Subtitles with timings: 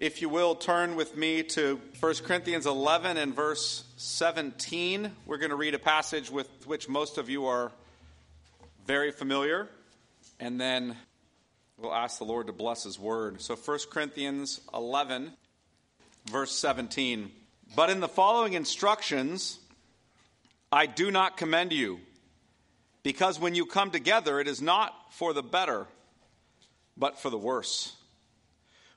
[0.00, 5.12] If you will, turn with me to 1 Corinthians 11 and verse 17.
[5.26, 7.70] We're going to read a passage with which most of you are
[8.86, 9.68] very familiar,
[10.40, 10.96] and then
[11.76, 13.42] we'll ask the Lord to bless His word.
[13.42, 15.32] So, 1 Corinthians 11,
[16.30, 17.30] verse 17.
[17.76, 19.58] But in the following instructions,
[20.72, 22.00] I do not commend you,
[23.02, 25.86] because when you come together, it is not for the better,
[26.96, 27.96] but for the worse.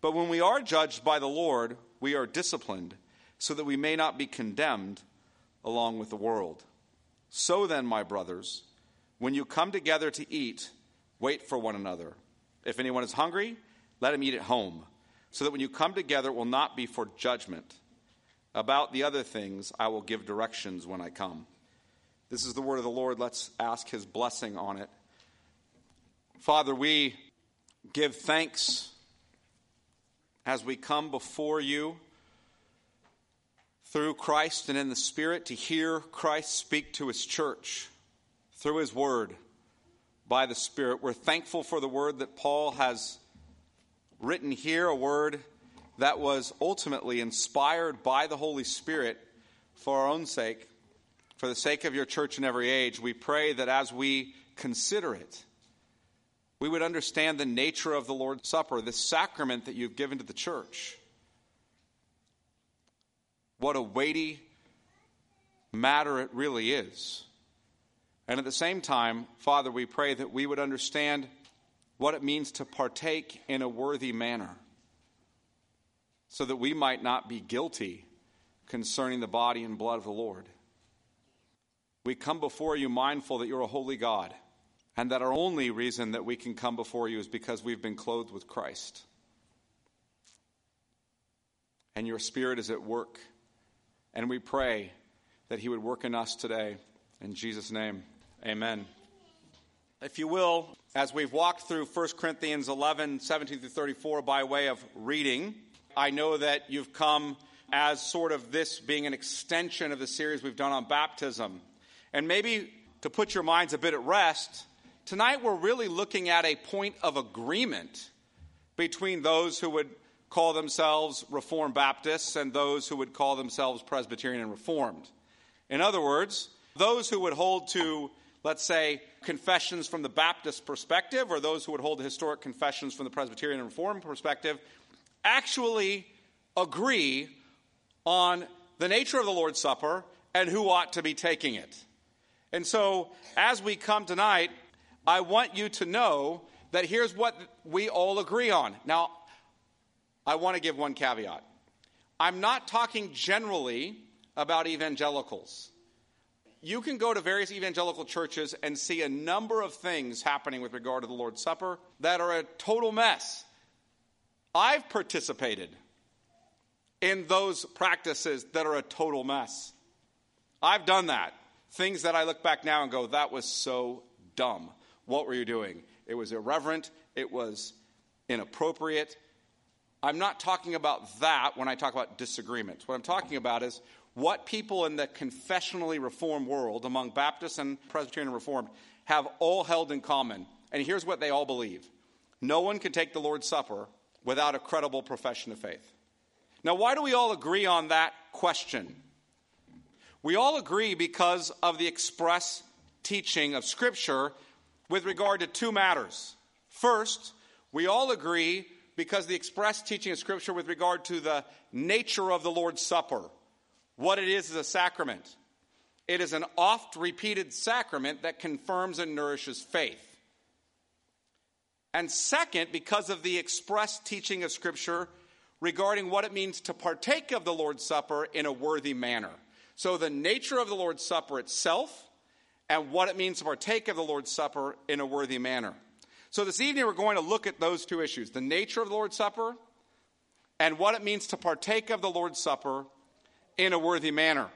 [0.00, 2.94] But when we are judged by the Lord, we are disciplined,
[3.38, 5.02] so that we may not be condemned
[5.64, 6.64] along with the world.
[7.28, 8.62] So then, my brothers,
[9.18, 10.70] when you come together to eat,
[11.20, 12.14] Wait for one another.
[12.64, 13.56] If anyone is hungry,
[14.00, 14.84] let him eat at home,
[15.30, 17.74] so that when you come together, it will not be for judgment.
[18.54, 21.46] About the other things, I will give directions when I come.
[22.30, 23.18] This is the word of the Lord.
[23.18, 24.88] Let's ask his blessing on it.
[26.40, 27.14] Father, we
[27.92, 28.89] give thanks
[30.50, 31.96] as we come before you
[33.84, 37.88] through Christ and in the Spirit to hear Christ speak to his church
[38.56, 39.32] through his word
[40.26, 41.04] by the Spirit.
[41.04, 43.18] We're thankful for the word that Paul has
[44.18, 45.38] written here, a word
[45.98, 49.18] that was ultimately inspired by the Holy Spirit
[49.74, 50.68] for our own sake,
[51.36, 52.98] for the sake of your church in every age.
[52.98, 55.44] We pray that as we consider it,
[56.60, 60.24] we would understand the nature of the Lord's Supper, this sacrament that you've given to
[60.24, 60.96] the church.
[63.58, 64.40] What a weighty
[65.72, 67.24] matter it really is.
[68.28, 71.26] And at the same time, Father, we pray that we would understand
[71.96, 74.54] what it means to partake in a worthy manner
[76.28, 78.04] so that we might not be guilty
[78.66, 80.46] concerning the body and blood of the Lord.
[82.04, 84.32] We come before you mindful that you're a holy God
[84.96, 87.96] and that our only reason that we can come before you is because we've been
[87.96, 89.02] clothed with Christ.
[91.96, 93.18] And your Spirit is at work.
[94.14, 94.92] And we pray
[95.48, 96.76] that He would work in us today.
[97.20, 98.02] In Jesus' name.
[98.44, 98.86] Amen.
[100.02, 104.68] If you will, as we've walked through 1 Corinthians 11, 17 through 34 by way
[104.68, 105.54] of reading,
[105.96, 107.36] I know that you've come
[107.72, 111.60] as sort of this being an extension of the series we've done on baptism.
[112.12, 112.72] And maybe
[113.02, 114.64] to put your minds a bit at rest,
[115.10, 118.10] tonight we're really looking at a point of agreement
[118.76, 119.90] between those who would
[120.28, 125.08] call themselves Reformed Baptists and those who would call themselves Presbyterian and Reformed.
[125.68, 128.08] In other words, those who would hold to
[128.44, 132.94] let's say, confessions from the Baptist perspective, or those who would hold the historic confessions
[132.94, 134.58] from the Presbyterian and Reformed perspective,
[135.24, 136.06] actually
[136.56, 137.28] agree
[138.06, 138.46] on
[138.78, 140.04] the nature of the Lord's Supper
[140.34, 141.76] and who ought to be taking it.
[142.52, 144.50] And so, as we come tonight,
[145.06, 146.42] I want you to know
[146.72, 148.74] that here's what we all agree on.
[148.84, 149.10] Now,
[150.26, 151.42] I want to give one caveat.
[152.18, 153.96] I'm not talking generally
[154.36, 155.70] about evangelicals.
[156.62, 160.74] You can go to various evangelical churches and see a number of things happening with
[160.74, 163.44] regard to the Lord's Supper that are a total mess.
[164.54, 165.70] I've participated
[167.00, 169.72] in those practices that are a total mess.
[170.62, 171.32] I've done that.
[171.72, 174.02] Things that I look back now and go, that was so
[174.36, 174.70] dumb.
[175.10, 175.82] What were you doing?
[176.06, 177.72] It was irreverent, it was
[178.28, 179.16] inappropriate.
[180.04, 182.86] I'm not talking about that when I talk about disagreements.
[182.86, 183.80] What I'm talking about is
[184.14, 188.68] what people in the confessionally reformed world, among Baptists and Presbyterian Reformed,
[189.04, 190.46] have all held in common.
[190.70, 191.84] And here's what they all believe
[192.40, 193.88] no one can take the Lord's Supper
[194.24, 195.92] without a credible profession of faith.
[196.62, 198.94] Now, why do we all agree on that question?
[200.22, 202.62] We all agree because of the express
[203.02, 204.34] teaching of Scripture
[204.90, 206.36] with regard to two matters.
[206.68, 207.32] First,
[207.72, 208.66] we all agree
[208.96, 213.22] because the express teaching of Scripture with regard to the nature of the Lord's Supper,
[213.96, 215.36] what it is is a sacrament.
[216.08, 220.04] It is an oft repeated sacrament that confirms and nourishes faith.
[221.94, 225.08] And second, because of the express teaching of Scripture
[225.60, 229.30] regarding what it means to partake of the Lord's Supper in a worthy manner.
[229.76, 232.09] So, the nature of the Lord's Supper itself
[232.70, 235.74] and what it means to partake of the Lord's Supper in a worthy manner.
[236.30, 238.94] So, this evening we're going to look at those two issues the nature of the
[238.94, 239.56] Lord's Supper
[240.60, 242.86] and what it means to partake of the Lord's Supper
[243.58, 244.46] in a worthy manner.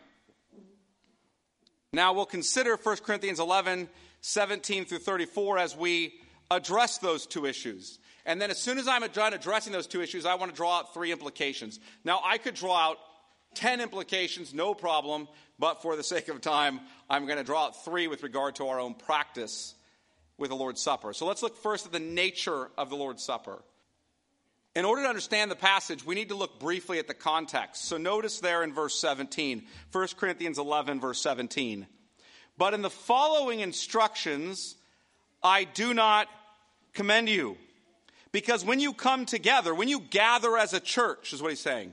[1.93, 3.89] Now, we'll consider 1 Corinthians 11
[4.21, 6.15] 17 through 34 as we
[6.51, 7.99] address those two issues.
[8.25, 10.79] And then, as soon as I'm done addressing those two issues, I want to draw
[10.79, 11.81] out three implications.
[12.05, 12.99] Now, I could draw out
[13.55, 15.29] 10 implications, no problem,
[15.59, 18.67] but for the sake of time, I'm going to draw out three with regard to
[18.69, 19.75] our own practice
[20.37, 21.13] with the Lord's Supper.
[21.13, 23.63] So let's look first at the nature of the Lord's Supper.
[24.75, 27.85] In order to understand the passage, we need to look briefly at the context.
[27.85, 31.87] So notice there in verse 17, 1 Corinthians 11, verse 17.
[32.59, 34.75] But in the following instructions,
[35.43, 36.29] I do not
[36.93, 37.57] commend you.
[38.33, 41.93] Because when you come together, when you gather as a church, is what he's saying.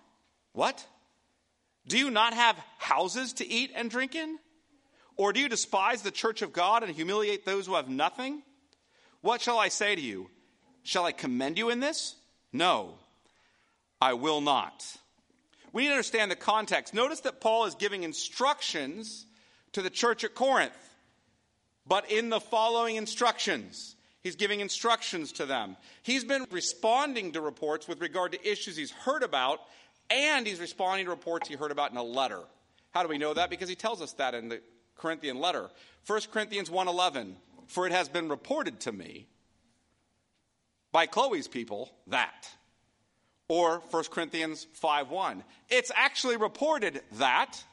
[0.53, 0.85] What?
[1.87, 4.37] Do you not have houses to eat and drink in?
[5.17, 8.43] Or do you despise the church of God and humiliate those who have nothing?
[9.21, 10.29] What shall I say to you?
[10.83, 12.15] Shall I commend you in this?
[12.51, 12.95] No,
[14.01, 14.85] I will not.
[15.73, 16.93] We need to understand the context.
[16.93, 19.25] Notice that Paul is giving instructions
[19.73, 20.73] to the church at Corinth,
[21.87, 23.95] but in the following instructions.
[24.21, 25.77] He's giving instructions to them.
[26.03, 29.61] He's been responding to reports with regard to issues he's heard about,
[30.11, 32.41] and he's responding to reports he heard about in a letter.
[32.91, 33.49] How do we know that?
[33.49, 34.61] Because he tells us that in the
[34.97, 35.69] Corinthian letter.
[36.05, 37.35] 1 Corinthians 1:11,
[37.67, 39.27] for it has been reported to me
[40.91, 42.49] by Chloe's people that.
[43.47, 47.63] Or 1 Corinthians 5:1, it's actually reported that.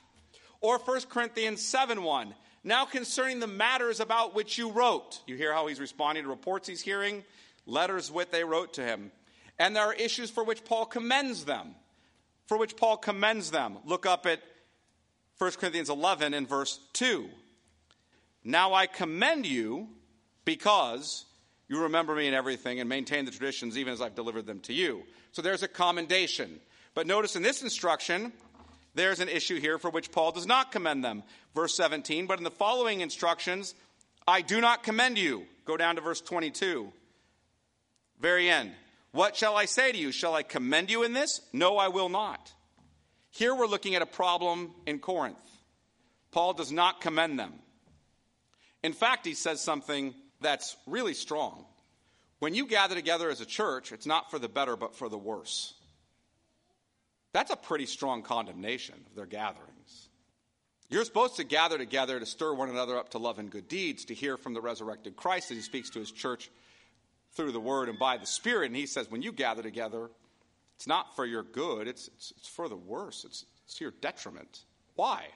[0.61, 5.69] Or 1 Corinthians 7:1, now, concerning the matters about which you wrote, you hear how
[5.69, 7.25] he's responding to reports he's hearing,
[7.67, 9.13] letters what they wrote to him.
[9.59, 11.77] And there are issues for which Paul commends them.
[12.49, 13.79] For which Paul commends them.
[13.85, 14.41] Look up at
[15.37, 17.29] 1 Corinthians 11 and verse 2.
[18.43, 19.89] Now I commend you
[20.45, 21.27] because
[21.69, 24.73] you remember me in everything and maintain the traditions even as I've delivered them to
[24.73, 25.03] you.
[25.33, 26.59] So there's a commendation.
[26.95, 28.33] But notice in this instruction,
[28.95, 31.23] there's an issue here for which Paul does not commend them.
[31.55, 33.75] Verse 17, but in the following instructions,
[34.27, 35.45] I do not commend you.
[35.67, 36.91] Go down to verse 22.
[38.21, 38.73] Very end.
[39.19, 40.13] What shall I say to you?
[40.13, 41.41] Shall I commend you in this?
[41.53, 42.53] No, I will not.
[43.33, 45.43] Here we're looking at a problem in Corinth.
[46.31, 47.55] Paul does not commend them.
[48.85, 51.65] In fact, he says something that's really strong.
[52.39, 55.19] When you gather together as a church, it's not for the better, but for the
[55.19, 55.75] worse.
[57.33, 60.11] That's a pretty strong condemnation of their gatherings.
[60.91, 64.05] You're supposed to gather together to stir one another up to love and good deeds,
[64.05, 66.53] to hear from the resurrected Christ as he speaks to his church
[67.33, 68.67] through the word and by the Spirit.
[68.67, 70.11] And he says, when you gather together,
[70.77, 73.93] it's not for your good, it's, it's, it's for the worse, it's, it's to your
[74.01, 74.65] detriment.
[74.95, 75.27] Why?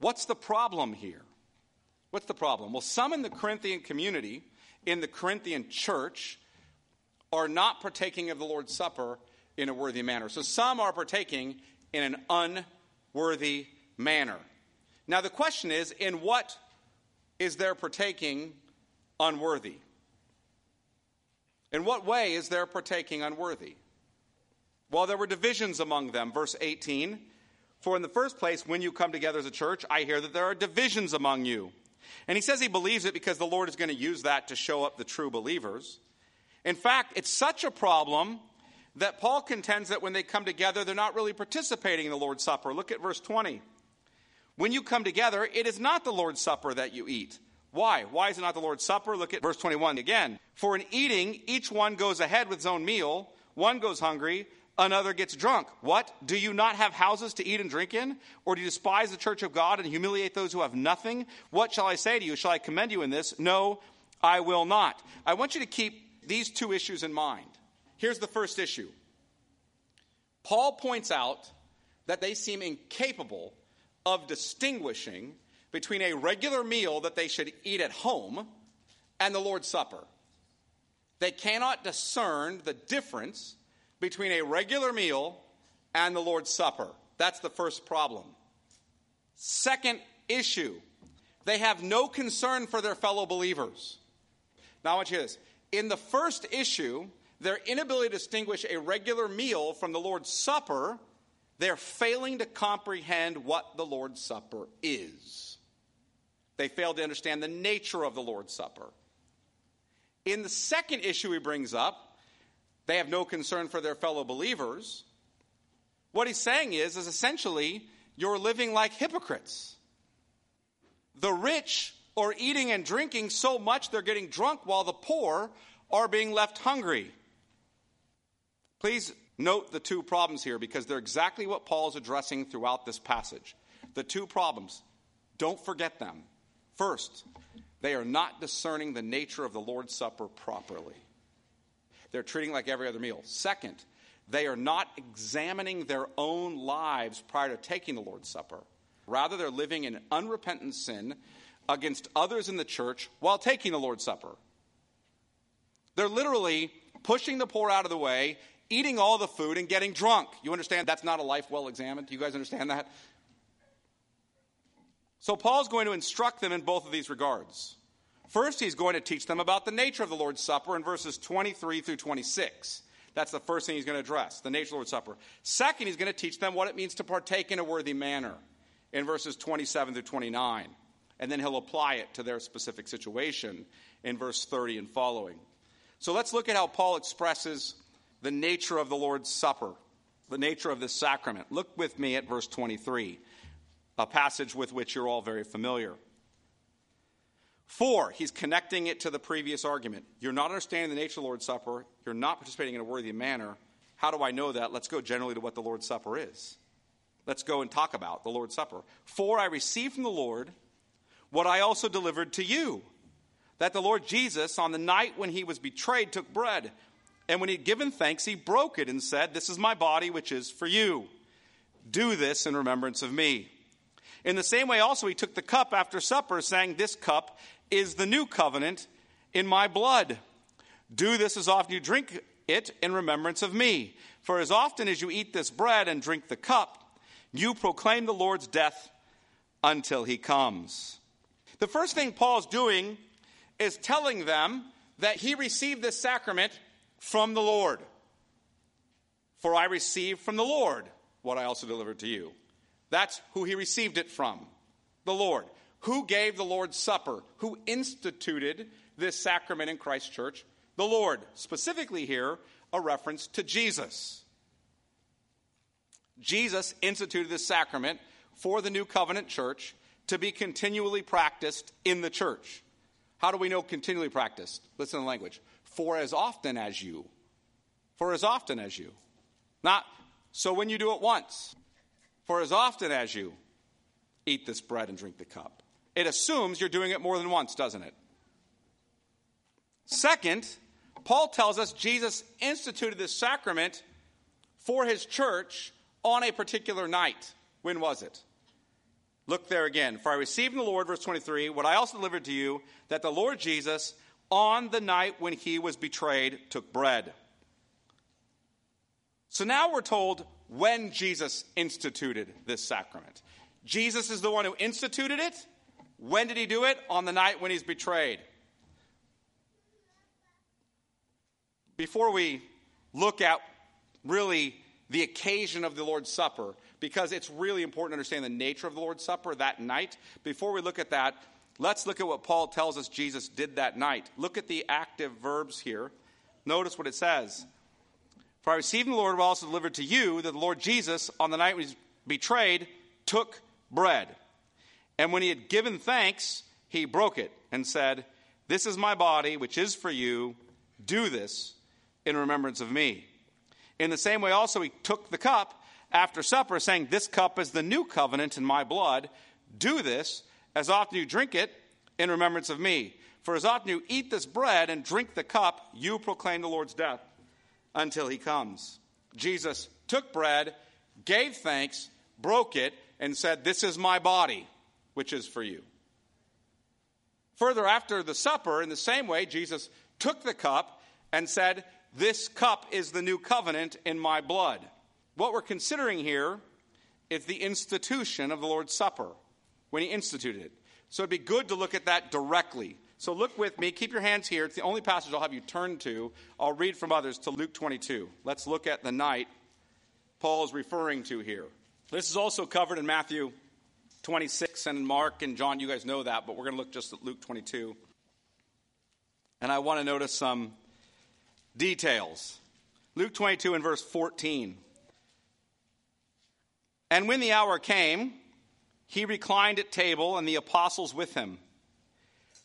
[0.00, 1.22] What's the problem here?
[2.10, 2.72] What's the problem?
[2.72, 4.42] Well, some in the Corinthian community,
[4.84, 6.38] in the Corinthian church,
[7.32, 9.18] are not partaking of the Lord's Supper
[9.56, 10.28] in a worthy manner.
[10.28, 11.56] So some are partaking
[11.92, 12.64] in an
[13.14, 13.66] unworthy
[13.96, 14.38] manner.
[15.06, 16.56] Now, the question is in what
[17.38, 18.52] is their partaking
[19.20, 19.76] unworthy?
[21.72, 23.76] In what way is their partaking unworthy?
[24.90, 26.32] Well, there were divisions among them.
[26.32, 27.18] Verse 18
[27.80, 30.32] For in the first place, when you come together as a church, I hear that
[30.32, 31.72] there are divisions among you.
[32.28, 34.56] And he says he believes it because the Lord is going to use that to
[34.56, 35.98] show up the true believers.
[36.64, 38.40] In fact, it's such a problem
[38.96, 42.42] that Paul contends that when they come together, they're not really participating in the Lord's
[42.42, 42.72] Supper.
[42.72, 43.60] Look at verse 20.
[44.56, 47.38] When you come together, it is not the Lord's Supper that you eat.
[47.76, 48.04] Why?
[48.04, 49.16] Why is it not the Lord's Supper?
[49.16, 50.38] Look at verse 21 again.
[50.54, 54.46] For in eating, each one goes ahead with his own meal, one goes hungry,
[54.78, 55.68] another gets drunk.
[55.82, 56.10] What?
[56.24, 58.16] Do you not have houses to eat and drink in?
[58.46, 61.26] Or do you despise the church of God and humiliate those who have nothing?
[61.50, 62.34] What shall I say to you?
[62.34, 63.38] Shall I commend you in this?
[63.38, 63.80] No,
[64.22, 65.02] I will not.
[65.26, 67.46] I want you to keep these two issues in mind.
[67.98, 68.88] Here's the first issue
[70.44, 71.50] Paul points out
[72.06, 73.52] that they seem incapable
[74.06, 75.34] of distinguishing
[75.76, 78.46] between a regular meal that they should eat at home
[79.20, 80.02] and the Lord's Supper.
[81.18, 83.56] They cannot discern the difference
[84.00, 85.38] between a regular meal
[85.94, 86.88] and the Lord's Supper.
[87.18, 88.24] That's the first problem.
[89.34, 90.80] Second issue,
[91.44, 93.98] they have no concern for their fellow believers.
[94.82, 95.36] Now, I want you to this.
[95.72, 97.06] In the first issue,
[97.38, 100.98] their inability to distinguish a regular meal from the Lord's Supper,
[101.58, 105.45] they're failing to comprehend what the Lord's Supper is.
[106.56, 108.90] They fail to understand the nature of the Lord's Supper.
[110.24, 112.18] In the second issue he brings up,
[112.86, 115.04] they have no concern for their fellow believers.
[116.12, 117.86] What he's saying is, is essentially,
[118.16, 119.76] you're living like hypocrites.
[121.20, 125.50] The rich are eating and drinking so much they're getting drunk while the poor
[125.90, 127.10] are being left hungry.
[128.80, 132.98] Please note the two problems here because they're exactly what Paul is addressing throughout this
[132.98, 133.56] passage.
[133.94, 134.82] The two problems,
[135.38, 136.22] don't forget them.
[136.76, 137.24] First,
[137.80, 140.94] they are not discerning the nature of the Lord's Supper properly.
[142.12, 143.20] They're treating like every other meal.
[143.24, 143.74] Second,
[144.28, 148.60] they are not examining their own lives prior to taking the Lord's Supper.
[149.06, 151.14] Rather, they're living in unrepentant sin
[151.68, 154.36] against others in the church while taking the Lord's Supper.
[155.94, 159.92] They're literally pushing the poor out of the way, eating all the food, and getting
[159.92, 160.28] drunk.
[160.42, 162.08] You understand that's not a life well examined?
[162.08, 162.88] Do you guys understand that?
[165.26, 167.74] So, Paul's going to instruct them in both of these regards.
[168.28, 171.18] First, he's going to teach them about the nature of the Lord's Supper in verses
[171.18, 172.82] 23 through 26.
[173.12, 175.16] That's the first thing he's going to address, the nature of the Lord's Supper.
[175.42, 178.34] Second, he's going to teach them what it means to partake in a worthy manner
[178.92, 180.68] in verses 27 through 29.
[181.18, 183.66] And then he'll apply it to their specific situation
[184.04, 185.40] in verse 30 and following.
[185.98, 187.74] So let's look at how Paul expresses
[188.22, 189.72] the nature of the Lord's Supper,
[190.30, 191.48] the nature of this sacrament.
[191.50, 193.18] Look with me at verse 23,
[193.98, 195.94] a passage with which you're all very familiar.
[197.66, 200.04] For, he's connecting it to the previous argument.
[200.20, 201.84] You're not understanding the nature of the Lord's Supper.
[202.04, 203.56] You're not participating in a worthy manner.
[203.96, 204.72] How do I know that?
[204.72, 206.56] Let's go generally to what the Lord's Supper is.
[207.26, 208.82] Let's go and talk about the Lord's Supper.
[209.04, 210.50] For I received from the Lord
[211.30, 212.82] what I also delivered to you
[213.58, 216.70] that the Lord Jesus, on the night when he was betrayed, took bread.
[217.28, 220.10] And when he had given thanks, he broke it and said, This is my body,
[220.10, 221.06] which is for you.
[221.90, 223.50] Do this in remembrance of me.
[224.26, 227.38] In the same way, also, he took the cup after supper, saying, This cup
[227.70, 228.88] is the new covenant
[229.32, 230.18] in my blood.
[230.92, 233.96] Do this as often you drink it in remembrance of me.
[234.22, 236.98] For as often as you eat this bread and drink the cup,
[237.32, 238.90] you proclaim the Lord's death
[239.62, 240.98] until he comes.
[241.60, 242.98] The first thing Paul's doing
[243.60, 244.64] is telling them
[244.98, 246.58] that he received this sacrament
[246.98, 247.78] from the Lord.
[249.38, 250.86] For I received from the Lord
[251.22, 252.32] what I also delivered to you.
[252.90, 254.46] That's who he received it from
[255.04, 255.44] the Lord.
[255.80, 257.22] Who gave the Lord's Supper?
[257.38, 260.44] Who instituted this sacrament in Christ Church?
[260.76, 261.20] The Lord.
[261.34, 262.38] Specifically, here,
[262.72, 264.24] a reference to Jesus.
[266.18, 268.00] Jesus instituted this sacrament
[268.34, 269.74] for the new covenant church
[270.08, 272.62] to be continually practiced in the church.
[273.18, 274.62] How do we know continually practiced?
[274.78, 275.40] Listen to the language.
[275.64, 277.06] For as often as you.
[277.96, 278.92] For as often as you.
[279.62, 279.84] Not
[280.32, 281.54] so when you do it once.
[282.26, 283.32] For as often as you
[284.26, 285.62] eat this bread and drink the cup.
[285.94, 287.94] It assumes you're doing it more than once, doesn't it?
[289.86, 290.46] Second,
[291.04, 293.82] Paul tells us Jesus instituted this sacrament
[294.58, 297.32] for his church on a particular night.
[297.62, 298.20] When was it?
[299.28, 299.98] Look there again.
[299.98, 303.02] For I received from the Lord, verse 23, what I also delivered to you, that
[303.02, 303.94] the Lord Jesus,
[304.30, 307.12] on the night when he was betrayed, took bread.
[309.28, 313.22] So now we're told when Jesus instituted this sacrament.
[313.64, 315.34] Jesus is the one who instituted it.
[315.98, 316.78] When did he do it?
[316.88, 318.20] On the night when he's betrayed.
[321.76, 322.42] Before we
[322.94, 323.40] look at
[324.04, 324.56] really
[324.88, 328.74] the occasion of the Lord's Supper, because it's really important to understand the nature of
[328.74, 331.14] the Lord's Supper that night, before we look at that,
[331.58, 334.10] let's look at what Paul tells us Jesus did that night.
[334.16, 335.90] Look at the active verbs here.
[336.44, 337.44] Notice what it says.
[338.46, 341.32] For I received the Lord, will also delivered to you that the Lord Jesus, on
[341.32, 341.76] the night he was
[342.06, 342.68] betrayed,
[343.04, 343.40] took
[343.72, 344.06] bread.
[344.96, 348.04] And when he had given thanks, he broke it and said,
[348.46, 350.36] This is my body, which is for you.
[350.84, 351.54] Do this
[352.04, 353.06] in remembrance of me.
[353.80, 355.60] In the same way, also, he took the cup
[355.90, 359.10] after supper, saying, This cup is the new covenant in my blood.
[359.58, 360.22] Do this
[360.54, 361.50] as often you drink it
[361.98, 362.94] in remembrance of me.
[363.24, 366.74] For as often you eat this bread and drink the cup, you proclaim the Lord's
[366.74, 367.00] death
[367.76, 368.80] until he comes.
[369.14, 370.54] Jesus took bread,
[371.04, 374.48] gave thanks, broke it, and said, This is my body,
[374.94, 375.62] which is for you.
[377.36, 379.68] Further, after the supper, in the same way, Jesus
[379.98, 380.80] took the cup
[381.12, 381.64] and said,
[381.94, 384.60] This cup is the new covenant in my blood.
[385.14, 386.40] What we're considering here
[387.10, 389.08] is the institution of the Lord's Supper
[389.70, 390.52] when he instituted it.
[390.88, 392.78] So it'd be good to look at that directly.
[392.98, 394.44] So look with me, keep your hands here.
[394.46, 396.12] It's the only passage I'll have you turn to.
[396.40, 398.08] I'll read from others to Luke 22.
[398.24, 399.28] Let's look at the night
[400.18, 401.44] Paul is referring to here.
[401.90, 403.32] This is also covered in Matthew
[404.02, 405.60] 26 and Mark and John.
[405.60, 407.76] You guys know that, but we're going to look just at Luke 22.
[409.40, 410.54] And I want to notice some
[411.56, 412.38] details.
[412.94, 414.56] Luke 22 and verse 14.
[416.90, 418.14] And when the hour came,
[418.86, 421.38] he reclined at table and the apostles with him.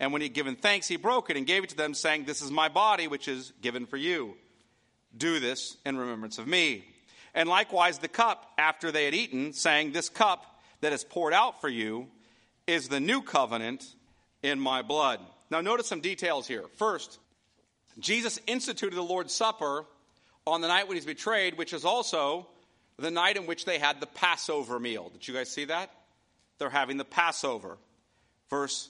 [0.00, 2.24] and when he had given thanks, he broke it and gave it to them, saying,
[2.24, 4.34] This is my body, which is given for you.
[5.16, 6.84] Do this in remembrance of me.
[7.34, 11.60] And likewise the cup after they had eaten, saying, This cup that is poured out
[11.60, 12.08] for you
[12.66, 13.84] is the new covenant
[14.42, 15.20] in my blood.
[15.50, 16.64] Now, notice some details here.
[16.76, 17.18] First,
[17.98, 19.84] Jesus instituted the Lord's Supper
[20.46, 22.48] on the night when he's betrayed, which is also
[22.98, 25.10] the night in which they had the Passover meal.
[25.10, 25.90] Did you guys see that?
[26.58, 27.78] They're having the Passover.
[28.50, 28.88] Verse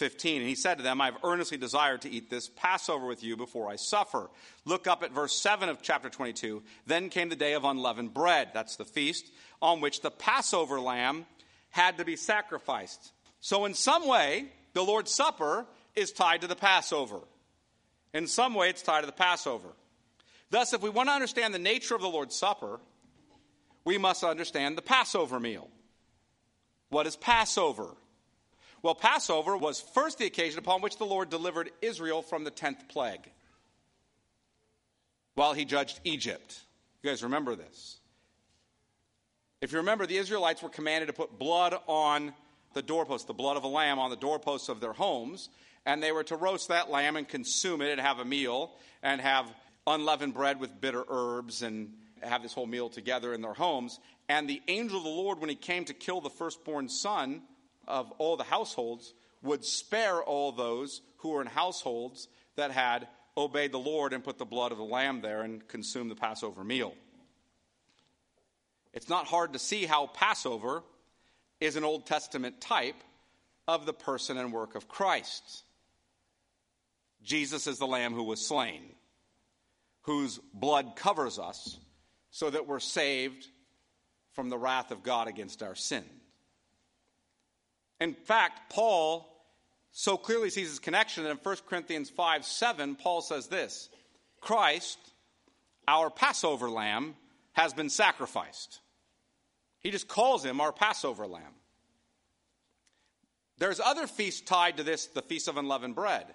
[0.00, 0.40] 15.
[0.40, 3.36] And he said to them, I have earnestly desired to eat this Passover with you
[3.36, 4.30] before I suffer.
[4.64, 6.62] Look up at verse 7 of chapter 22.
[6.86, 8.48] Then came the day of unleavened bread.
[8.54, 11.26] That's the feast on which the Passover lamb
[11.68, 13.12] had to be sacrificed.
[13.40, 17.20] So, in some way, the Lord's Supper is tied to the Passover.
[18.14, 19.68] In some way, it's tied to the Passover.
[20.48, 22.80] Thus, if we want to understand the nature of the Lord's Supper,
[23.84, 25.68] we must understand the Passover meal.
[26.88, 27.94] What is Passover?
[28.82, 32.88] Well, Passover was first the occasion upon which the Lord delivered Israel from the 10th
[32.88, 33.30] plague
[35.34, 36.60] while he judged Egypt.
[37.02, 37.98] You guys remember this?
[39.60, 42.32] If you remember, the Israelites were commanded to put blood on
[42.72, 45.50] the doorposts, the blood of a lamb on the doorposts of their homes,
[45.84, 49.20] and they were to roast that lamb and consume it and have a meal and
[49.20, 49.46] have
[49.86, 53.98] unleavened bread with bitter herbs and have this whole meal together in their homes.
[54.28, 57.42] And the angel of the Lord, when he came to kill the firstborn son,
[57.90, 63.72] of all the households would spare all those who were in households that had obeyed
[63.72, 66.94] the Lord and put the blood of the lamb there and consumed the Passover meal.
[68.92, 70.82] It's not hard to see how Passover
[71.60, 72.96] is an Old Testament type
[73.68, 75.62] of the person and work of Christ.
[77.22, 78.82] Jesus is the lamb who was slain,
[80.02, 81.78] whose blood covers us
[82.30, 83.46] so that we're saved
[84.32, 86.04] from the wrath of God against our sin.
[88.00, 89.26] In fact, Paul
[89.92, 93.88] so clearly sees his connection that in 1 Corinthians 5 7, Paul says this
[94.40, 94.98] Christ,
[95.86, 97.14] our Passover lamb,
[97.52, 98.80] has been sacrificed.
[99.80, 101.54] He just calls him our Passover lamb.
[103.58, 106.26] There's other feasts tied to this, the Feast of Unleavened Bread,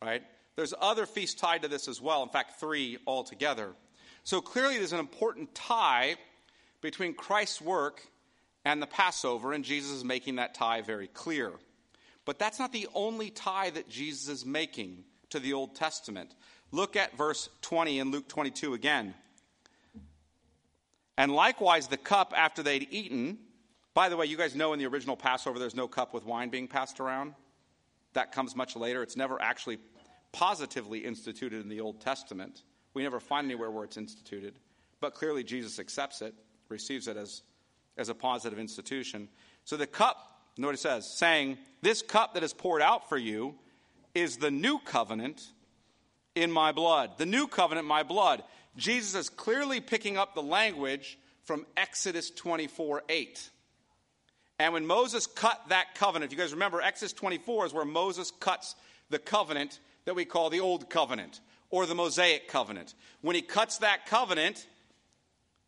[0.00, 0.22] right?
[0.54, 3.72] There's other feasts tied to this as well, in fact, three altogether.
[4.22, 6.16] So clearly, there's an important tie
[6.80, 8.00] between Christ's work
[8.66, 11.52] and the Passover, and Jesus is making that tie very clear.
[12.24, 16.34] But that's not the only tie that Jesus is making to the Old Testament.
[16.72, 19.14] Look at verse 20 in Luke 22 again.
[21.16, 23.38] And likewise, the cup after they'd eaten.
[23.94, 26.48] By the way, you guys know in the original Passover, there's no cup with wine
[26.50, 27.34] being passed around.
[28.14, 29.00] That comes much later.
[29.00, 29.78] It's never actually
[30.32, 32.64] positively instituted in the Old Testament.
[32.94, 34.58] We never find anywhere where it's instituted.
[35.00, 36.34] But clearly, Jesus accepts it,
[36.68, 37.42] receives it as,
[37.96, 39.28] as a positive institution.
[39.64, 40.16] So the cup,
[40.56, 43.54] notice it says, saying, This cup that is poured out for you
[44.14, 45.42] is the new covenant
[46.34, 47.18] in my blood.
[47.18, 48.42] The new covenant, my blood.
[48.76, 53.50] Jesus is clearly picking up the language from Exodus 24 8.
[54.58, 58.74] And when Moses cut that covenant, you guys remember, Exodus 24 is where Moses cuts
[59.10, 62.94] the covenant that we call the Old Covenant or the Mosaic Covenant.
[63.20, 64.66] When he cuts that covenant,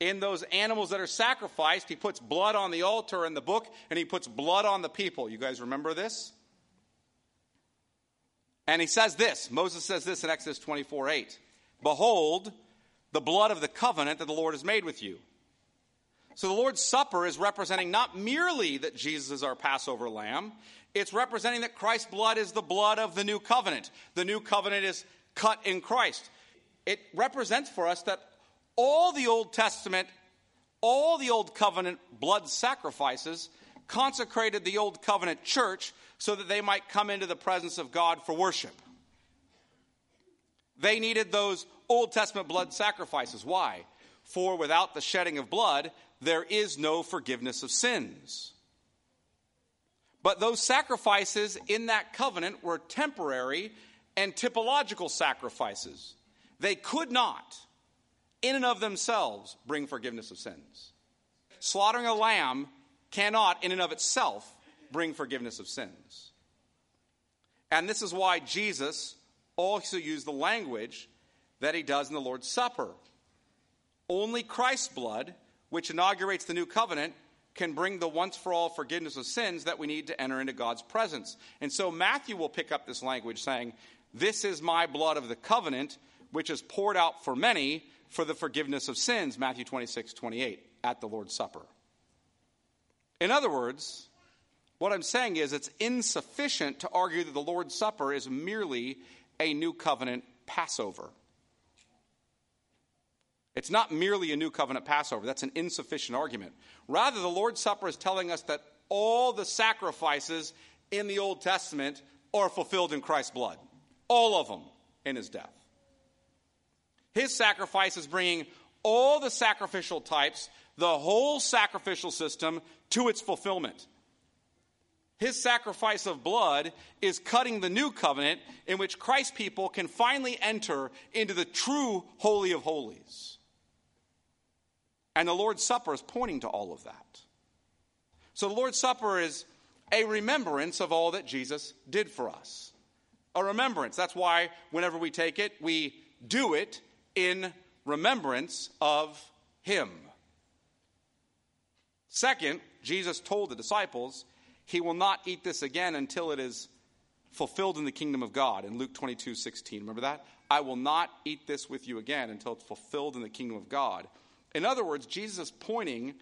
[0.00, 3.66] in those animals that are sacrificed, he puts blood on the altar in the book
[3.90, 5.28] and he puts blood on the people.
[5.28, 6.32] You guys remember this?
[8.66, 11.38] And he says this Moses says this in Exodus 24 8
[11.82, 12.52] Behold,
[13.12, 15.18] the blood of the covenant that the Lord has made with you.
[16.34, 20.52] So the Lord's Supper is representing not merely that Jesus is our Passover lamb,
[20.94, 23.90] it's representing that Christ's blood is the blood of the new covenant.
[24.14, 26.28] The new covenant is cut in Christ.
[26.86, 28.20] It represents for us that
[28.78, 30.08] all the Old Testament,
[30.80, 33.50] all the Old Covenant blood sacrifices
[33.88, 38.22] consecrated the Old Covenant church so that they might come into the presence of God
[38.24, 38.70] for worship.
[40.80, 43.44] They needed those Old Testament blood sacrifices.
[43.44, 43.84] Why?
[44.22, 48.52] For without the shedding of blood, there is no forgiveness of sins.
[50.22, 53.72] But those sacrifices in that covenant were temporary
[54.16, 56.14] and typological sacrifices.
[56.60, 57.58] They could not
[58.42, 60.92] in and of themselves bring forgiveness of sins.
[61.60, 62.68] Slaughtering a lamb
[63.10, 64.54] cannot, in and of itself,
[64.92, 66.32] bring forgiveness of sins.
[67.70, 69.14] And this is why Jesus
[69.56, 71.08] also used the language
[71.60, 72.88] that he does in the Lord's Supper.
[74.08, 75.34] Only Christ's blood,
[75.70, 77.14] which inaugurates the new covenant,
[77.54, 80.52] can bring the once for all forgiveness of sins that we need to enter into
[80.52, 81.36] God's presence.
[81.60, 83.72] And so Matthew will pick up this language saying,
[84.14, 85.98] This is my blood of the covenant,
[86.30, 91.00] which is poured out for many for the forgiveness of sins, Matthew 26, 28, at
[91.00, 91.66] the Lord's Supper.
[93.20, 94.08] In other words,
[94.78, 98.98] what I'm saying is it's insufficient to argue that the Lord's Supper is merely
[99.40, 101.10] a new covenant Passover.
[103.54, 105.26] It's not merely a new covenant Passover.
[105.26, 106.52] That's an insufficient argument.
[106.86, 110.52] Rather, the Lord's Supper is telling us that all the sacrifices
[110.92, 112.00] in the Old Testament
[112.32, 113.58] are fulfilled in Christ's blood.
[114.06, 114.62] All of them
[115.04, 115.57] in his death.
[117.18, 118.46] His sacrifice is bringing
[118.84, 123.88] all the sacrificial types, the whole sacrificial system, to its fulfillment.
[125.18, 130.38] His sacrifice of blood is cutting the new covenant in which Christ's people can finally
[130.40, 133.38] enter into the true Holy of Holies.
[135.16, 137.20] And the Lord's Supper is pointing to all of that.
[138.34, 139.44] So the Lord's Supper is
[139.90, 142.70] a remembrance of all that Jesus did for us.
[143.34, 143.96] A remembrance.
[143.96, 146.80] That's why whenever we take it, we do it
[147.18, 147.52] in
[147.84, 149.20] remembrance of
[149.62, 149.90] him.
[152.08, 154.24] Second, Jesus told the disciples,
[154.64, 156.68] He will not eat this again until it is
[157.32, 159.80] fulfilled in the kingdom of God in Luke 22 16.
[159.80, 160.24] Remember that?
[160.50, 163.68] I will not eat this with you again until it's fulfilled in the kingdom of
[163.68, 164.06] God.
[164.54, 166.14] In other words, Jesus is pointing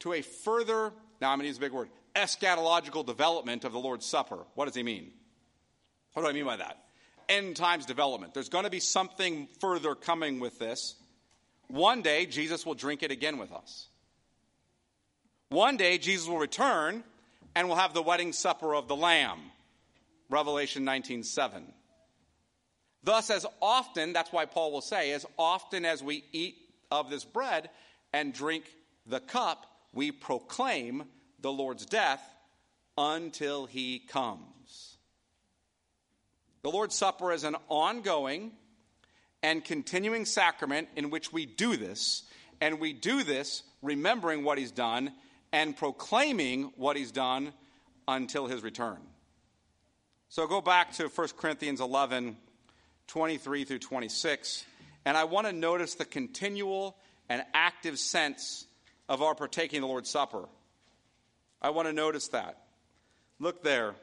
[0.00, 3.78] to a further, now I'm going to use a big word, eschatological development of the
[3.78, 4.38] Lord's Supper.
[4.54, 5.12] What does he mean?
[6.14, 6.85] What do I mean by that?
[7.28, 8.34] End times development.
[8.34, 10.94] There's going to be something further coming with this.
[11.68, 13.88] One day, Jesus will drink it again with us.
[15.48, 17.04] One day, Jesus will return
[17.54, 19.40] and we'll have the wedding supper of the Lamb.
[20.28, 21.72] Revelation 19:7.
[23.02, 26.56] Thus, as often, that's why Paul will say, as often as we eat
[26.90, 27.70] of this bread
[28.12, 28.64] and drink
[29.06, 31.04] the cup, we proclaim
[31.40, 32.22] the Lord's death
[32.98, 34.55] until he comes.
[36.66, 38.50] The Lord's Supper is an ongoing
[39.40, 42.24] and continuing sacrament in which we do this,
[42.60, 45.12] and we do this remembering what He's done
[45.52, 47.52] and proclaiming what He's done
[48.08, 48.98] until His return.
[50.28, 52.36] So go back to 1 Corinthians 11
[53.06, 54.64] 23 through 26,
[55.04, 56.96] and I want to notice the continual
[57.28, 58.66] and active sense
[59.08, 60.48] of our partaking the Lord's Supper.
[61.62, 62.58] I want to notice that.
[63.38, 63.94] Look there.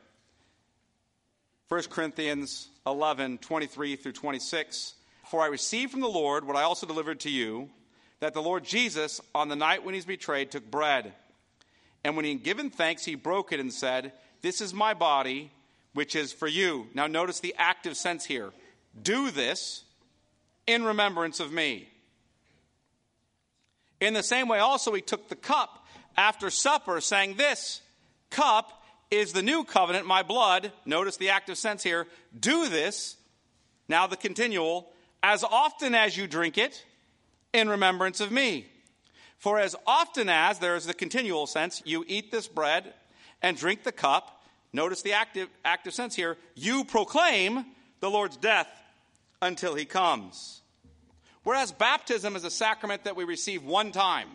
[1.69, 4.95] 1 Corinthians 11, 23 through 26.
[5.29, 7.69] For I received from the Lord what I also delivered to you,
[8.19, 11.13] that the Lord Jesus, on the night when he was betrayed, took bread.
[12.03, 15.51] And when he had given thanks, he broke it and said, This is my body,
[15.93, 16.87] which is for you.
[16.93, 18.51] Now notice the active sense here.
[19.01, 19.83] Do this
[20.67, 21.89] in remembrance of me.
[23.99, 27.81] In the same way, also, he took the cup after supper, saying, This
[28.29, 28.82] cup
[29.13, 30.71] is the new covenant, my blood.
[30.85, 32.07] Notice the active sense here.
[32.37, 33.17] Do this,
[33.87, 36.85] now the continual, as often as you drink it,
[37.53, 38.65] in remembrance of me.
[39.37, 42.93] For as often as, there is the continual sense, you eat this bread
[43.41, 47.65] and drink the cup, notice the active, active sense here, you proclaim
[47.99, 48.69] the Lord's death
[49.41, 50.61] until he comes.
[51.43, 54.29] Whereas baptism is a sacrament that we receive one time.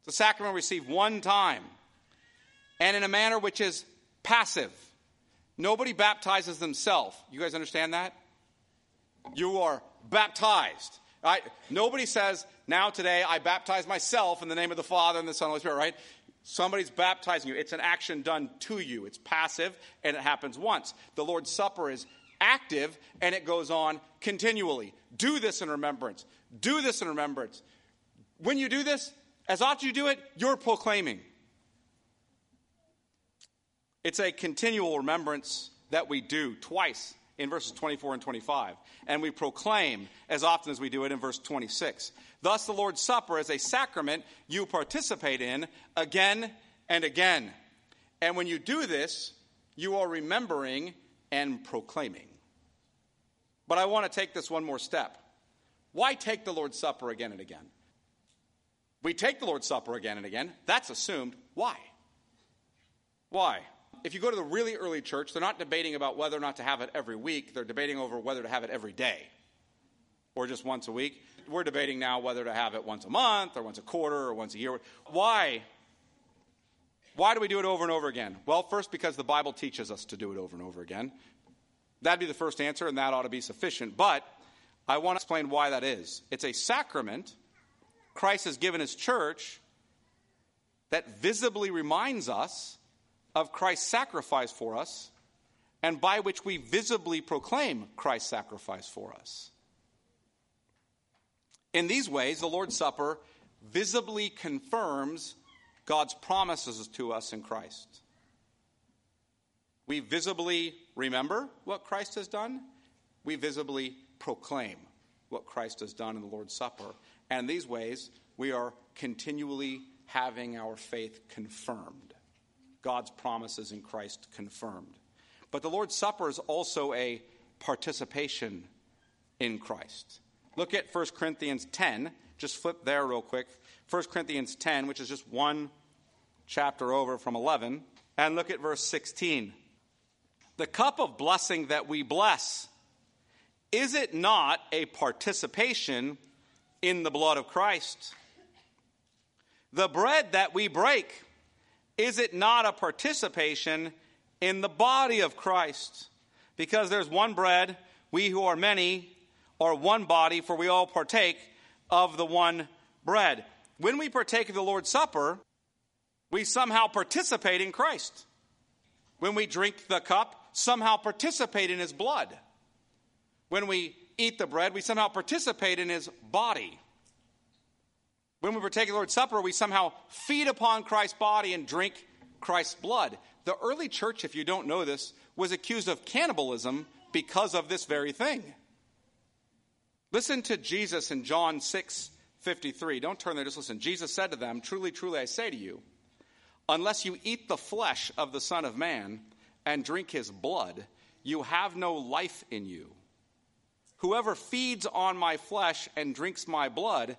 [0.00, 1.62] It's a sacrament we receive one time
[2.80, 3.84] and in a manner which is
[4.22, 4.72] passive.
[5.56, 7.16] Nobody baptizes themselves.
[7.30, 8.14] You guys understand that?
[9.34, 10.98] You are baptized.
[11.22, 11.42] Right?
[11.68, 15.34] Nobody says, now today I baptize myself in the name of the Father and the
[15.34, 15.94] Son and the Holy Spirit, right?
[16.44, 17.56] Somebody's baptizing you.
[17.56, 19.04] It's an action done to you.
[19.04, 20.94] It's passive and it happens once.
[21.16, 22.06] The Lord's Supper is
[22.40, 24.94] active and it goes on continually.
[25.14, 26.24] Do this in remembrance.
[26.58, 27.60] Do this in remembrance.
[28.38, 29.12] When you do this,
[29.46, 31.20] as often you do it, you're proclaiming.
[34.02, 38.76] It's a continual remembrance that we do twice in verses 24 and 25.
[39.06, 42.12] And we proclaim as often as we do it in verse 26.
[42.42, 46.50] Thus, the Lord's Supper is a sacrament you participate in again
[46.88, 47.50] and again.
[48.22, 49.32] And when you do this,
[49.76, 50.94] you are remembering
[51.30, 52.26] and proclaiming.
[53.66, 55.16] But I want to take this one more step.
[55.92, 57.66] Why take the Lord's Supper again and again?
[59.02, 60.52] We take the Lord's Supper again and again.
[60.66, 61.34] That's assumed.
[61.54, 61.76] Why?
[63.30, 63.60] Why?
[64.04, 66.56] If you go to the really early church, they're not debating about whether or not
[66.56, 67.54] to have it every week.
[67.54, 69.26] They're debating over whether to have it every day
[70.34, 71.22] or just once a week.
[71.48, 74.34] We're debating now whether to have it once a month or once a quarter or
[74.34, 74.80] once a year.
[75.06, 75.62] Why?
[77.16, 78.36] Why do we do it over and over again?
[78.46, 81.12] Well, first, because the Bible teaches us to do it over and over again.
[82.02, 83.96] That'd be the first answer, and that ought to be sufficient.
[83.96, 84.24] But
[84.88, 86.22] I want to explain why that is.
[86.30, 87.34] It's a sacrament
[88.14, 89.60] Christ has given his church
[90.90, 92.78] that visibly reminds us
[93.34, 95.10] of Christ's sacrifice for us,
[95.82, 99.50] and by which we visibly proclaim Christ's sacrifice for us.
[101.72, 103.18] In these ways, the Lord's Supper
[103.70, 105.34] visibly confirms
[105.86, 108.00] God's promises to us in Christ.
[109.86, 112.60] We visibly remember what Christ has done,
[113.24, 114.76] we visibly proclaim
[115.28, 116.94] what Christ has done in the Lord's Supper.
[117.28, 122.09] And in these ways, we are continually having our faith confirmed.
[122.82, 124.98] God's promises in Christ confirmed.
[125.50, 127.22] But the Lord's Supper is also a
[127.58, 128.64] participation
[129.38, 130.20] in Christ.
[130.56, 132.10] Look at 1 Corinthians 10.
[132.38, 133.46] Just flip there real quick.
[133.90, 135.70] 1 Corinthians 10, which is just one
[136.46, 137.82] chapter over from 11.
[138.16, 139.52] And look at verse 16.
[140.56, 142.68] The cup of blessing that we bless,
[143.72, 146.18] is it not a participation
[146.82, 148.14] in the blood of Christ?
[149.72, 151.22] The bread that we break,
[152.00, 153.92] is it not a participation
[154.40, 156.08] in the body of Christ?
[156.56, 157.76] Because there's one bread,
[158.10, 159.16] we who are many
[159.60, 161.36] are one body, for we all partake
[161.90, 162.66] of the one
[163.04, 163.44] bread.
[163.78, 165.38] When we partake of the Lord's Supper,
[166.30, 168.24] we somehow participate in Christ.
[169.18, 172.36] When we drink the cup, somehow participate in his blood.
[173.50, 176.78] When we eat the bread, we somehow participate in his body.
[178.40, 181.94] When we partake of the Lord's Supper, we somehow feed upon Christ's body and drink
[182.40, 183.16] Christ's blood.
[183.44, 187.84] The early church, if you don't know this, was accused of cannibalism because of this
[187.84, 188.42] very thing.
[190.12, 193.00] Listen to Jesus in John 6 53.
[193.00, 193.78] Don't turn there, just listen.
[193.78, 195.82] Jesus said to them, Truly, truly, I say to you,
[196.70, 199.20] unless you eat the flesh of the Son of Man
[199.66, 200.86] and drink his blood,
[201.22, 202.86] you have no life in you.
[203.98, 207.18] Whoever feeds on my flesh and drinks my blood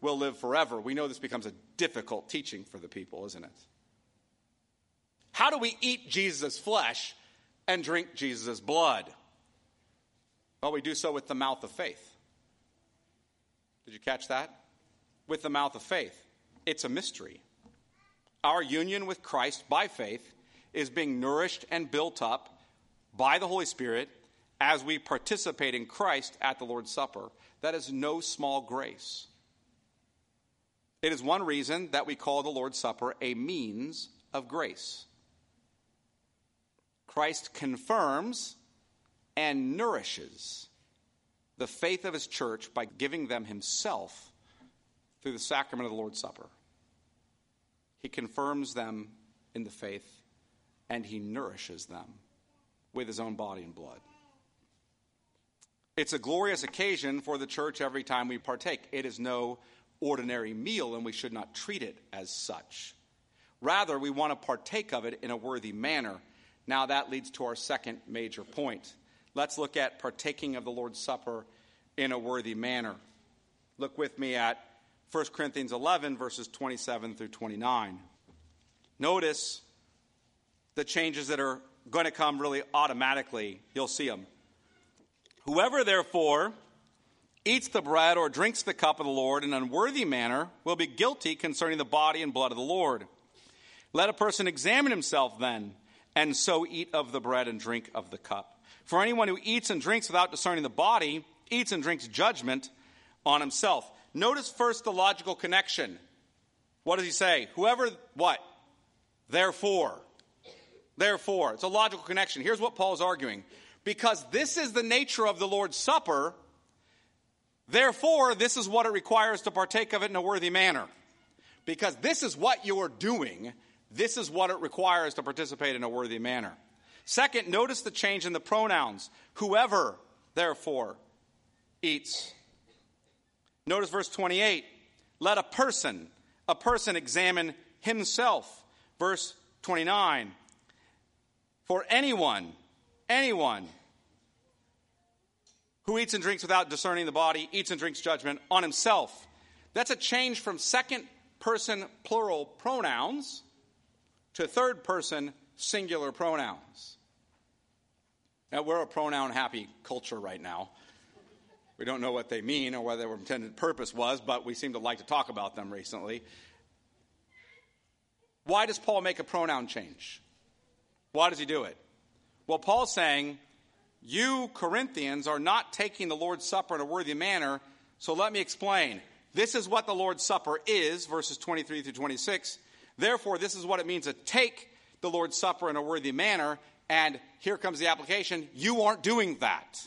[0.00, 0.80] will live forever.
[0.80, 3.50] We know this becomes a difficult teaching for the people, isn't it?
[5.32, 7.14] How do we eat Jesus' flesh
[7.66, 9.08] and drink Jesus' blood?
[10.62, 12.04] Well, we do so with the mouth of faith.
[13.84, 14.52] Did you catch that?
[15.26, 16.26] With the mouth of faith.
[16.66, 17.40] It's a mystery.
[18.44, 20.34] Our union with Christ by faith
[20.72, 22.60] is being nourished and built up
[23.16, 24.08] by the Holy Spirit
[24.60, 27.30] as we participate in Christ at the Lord's Supper.
[27.60, 29.26] That is no small grace.
[31.00, 35.06] It is one reason that we call the Lord's Supper a means of grace.
[37.06, 38.56] Christ confirms
[39.36, 40.68] and nourishes
[41.56, 44.32] the faith of his church by giving them himself
[45.22, 46.46] through the sacrament of the Lord's Supper.
[48.00, 49.08] He confirms them
[49.54, 50.08] in the faith
[50.88, 52.06] and he nourishes them
[52.92, 54.00] with his own body and blood.
[55.96, 58.82] It's a glorious occasion for the church every time we partake.
[58.92, 59.58] It is no
[60.00, 62.94] ordinary meal, and we should not treat it as such.
[63.60, 66.16] Rather, we want to partake of it in a worthy manner.
[66.66, 68.94] Now, that leads to our second major point.
[69.34, 71.46] Let's look at partaking of the Lord's Supper
[71.96, 72.94] in a worthy manner.
[73.78, 74.62] Look with me at
[75.10, 77.98] 1 Corinthians 11, verses 27 through 29.
[78.98, 79.62] Notice
[80.74, 83.60] the changes that are going to come really automatically.
[83.74, 84.26] You'll see them.
[85.44, 86.52] Whoever, therefore,
[87.48, 90.76] eats the bread or drinks the cup of the Lord in an unworthy manner will
[90.76, 93.06] be guilty concerning the body and blood of the Lord.
[93.92, 95.74] Let a person examine himself then,
[96.14, 98.60] and so eat of the bread and drink of the cup.
[98.84, 102.70] For anyone who eats and drinks without discerning the body eats and drinks judgment
[103.24, 103.90] on himself.
[104.14, 105.98] Notice first the logical connection.
[106.84, 107.48] What does he say?
[107.54, 108.38] Whoever, what?
[109.28, 110.00] Therefore.
[110.96, 111.54] Therefore.
[111.54, 112.42] It's a logical connection.
[112.42, 113.44] Here's what Paul's arguing
[113.84, 116.34] because this is the nature of the Lord's Supper,
[117.68, 120.86] therefore, this is what it requires to partake of it in a worthy manner.
[121.64, 123.52] Because this is what you are doing,
[123.90, 126.52] this is what it requires to participate in a worthy manner.
[127.04, 129.10] Second, notice the change in the pronouns.
[129.34, 129.96] Whoever,
[130.34, 130.96] therefore,
[131.80, 132.32] eats.
[133.66, 134.64] Notice verse 28.
[135.20, 136.08] Let a person,
[136.48, 138.64] a person examine himself.
[138.98, 140.32] Verse 29.
[141.64, 142.52] For anyone,
[143.08, 143.68] anyone
[145.88, 149.26] who eats and drinks without discerning the body eats and drinks judgment on himself.
[149.72, 151.04] That's a change from second
[151.40, 153.42] person plural pronouns
[154.34, 156.98] to third person singular pronouns.
[158.52, 160.68] Now, we're a pronoun happy culture right now.
[161.78, 164.74] We don't know what they mean or what their intended purpose was, but we seem
[164.74, 166.22] to like to talk about them recently.
[168.44, 170.20] Why does Paul make a pronoun change?
[171.12, 171.78] Why does he do it?
[172.46, 173.38] Well, Paul's saying
[174.02, 177.60] you, Corinthians, are not taking the Lord's Supper in a worthy manner,
[177.98, 179.00] so let me explain.
[179.34, 182.58] This is what the Lord's Supper is, verses 23 through 26.
[182.96, 184.68] Therefore, this is what it means to take
[185.00, 186.58] the Lord's Supper in a worthy manner,
[186.88, 189.78] and here comes the application you aren't doing that.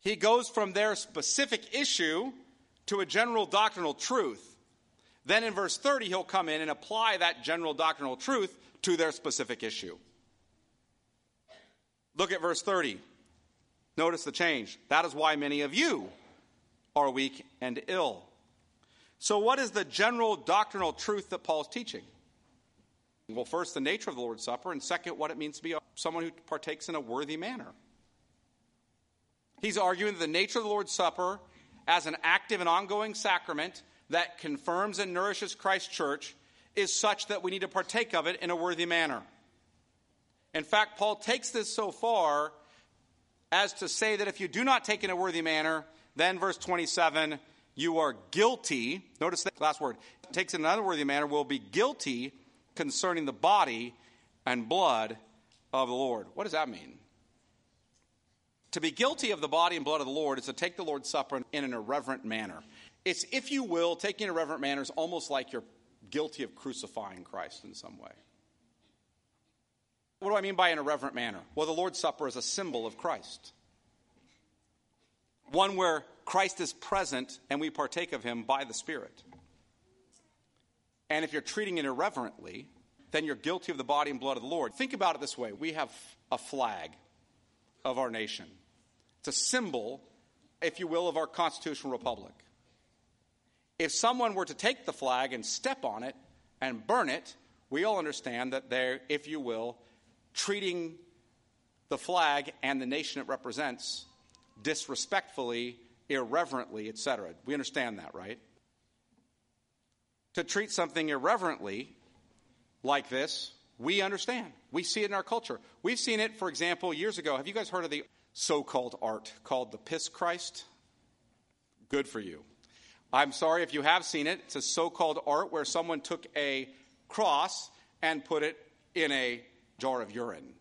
[0.00, 2.32] He goes from their specific issue
[2.86, 4.56] to a general doctrinal truth.
[5.24, 9.10] Then in verse 30, he'll come in and apply that general doctrinal truth to their
[9.10, 9.98] specific issue.
[12.16, 12.98] Look at verse 30.
[13.96, 14.78] Notice the change.
[14.88, 16.08] That is why many of you
[16.94, 18.22] are weak and ill.
[19.18, 22.02] So, what is the general doctrinal truth that Paul's teaching?
[23.28, 25.74] Well, first, the nature of the Lord's Supper, and second, what it means to be
[25.94, 27.66] someone who partakes in a worthy manner.
[29.62, 31.40] He's arguing that the nature of the Lord's Supper
[31.88, 36.36] as an active and ongoing sacrament that confirms and nourishes Christ's church
[36.76, 39.22] is such that we need to partake of it in a worthy manner.
[40.56, 42.50] In fact, Paul takes this so far
[43.52, 45.84] as to say that if you do not take in a worthy manner,
[46.16, 47.38] then verse 27,
[47.74, 49.04] you are guilty.
[49.20, 49.98] Notice that last word.
[50.32, 52.32] Takes in an unworthy manner, will be guilty
[52.74, 53.94] concerning the body
[54.46, 55.18] and blood
[55.74, 56.26] of the Lord.
[56.32, 56.94] What does that mean?
[58.70, 60.84] To be guilty of the body and blood of the Lord is to take the
[60.84, 62.62] Lord's Supper in an irreverent manner.
[63.04, 65.64] It's, if you will, taking irreverent manner is almost like you're
[66.10, 68.12] guilty of crucifying Christ in some way.
[70.20, 71.40] What do I mean by an irreverent manner?
[71.54, 73.52] Well, the Lord's Supper is a symbol of Christ.
[75.52, 79.22] One where Christ is present and we partake of him by the Spirit.
[81.08, 82.66] And if you're treating it irreverently,
[83.12, 84.74] then you're guilty of the body and blood of the Lord.
[84.74, 85.92] Think about it this way we have
[86.32, 86.90] a flag
[87.84, 88.46] of our nation,
[89.20, 90.02] it's a symbol,
[90.60, 92.32] if you will, of our constitutional republic.
[93.78, 96.16] If someone were to take the flag and step on it
[96.60, 97.36] and burn it,
[97.70, 99.76] we all understand that they're, if you will,
[100.36, 100.94] treating
[101.88, 104.04] the flag and the nation it represents
[104.62, 105.76] disrespectfully,
[106.08, 107.30] irreverently, etc.
[107.44, 108.38] We understand that, right?
[110.34, 111.96] To treat something irreverently
[112.82, 114.52] like this, we understand.
[114.70, 115.58] We see it in our culture.
[115.82, 117.36] We've seen it, for example, years ago.
[117.36, 120.64] Have you guys heard of the so called art called the Piss Christ?
[121.88, 122.42] Good for you.
[123.12, 124.40] I'm sorry if you have seen it.
[124.44, 126.68] It's a so called art where someone took a
[127.08, 127.70] cross
[128.02, 128.56] and put it
[128.94, 129.42] in a
[129.78, 130.54] jar of urine.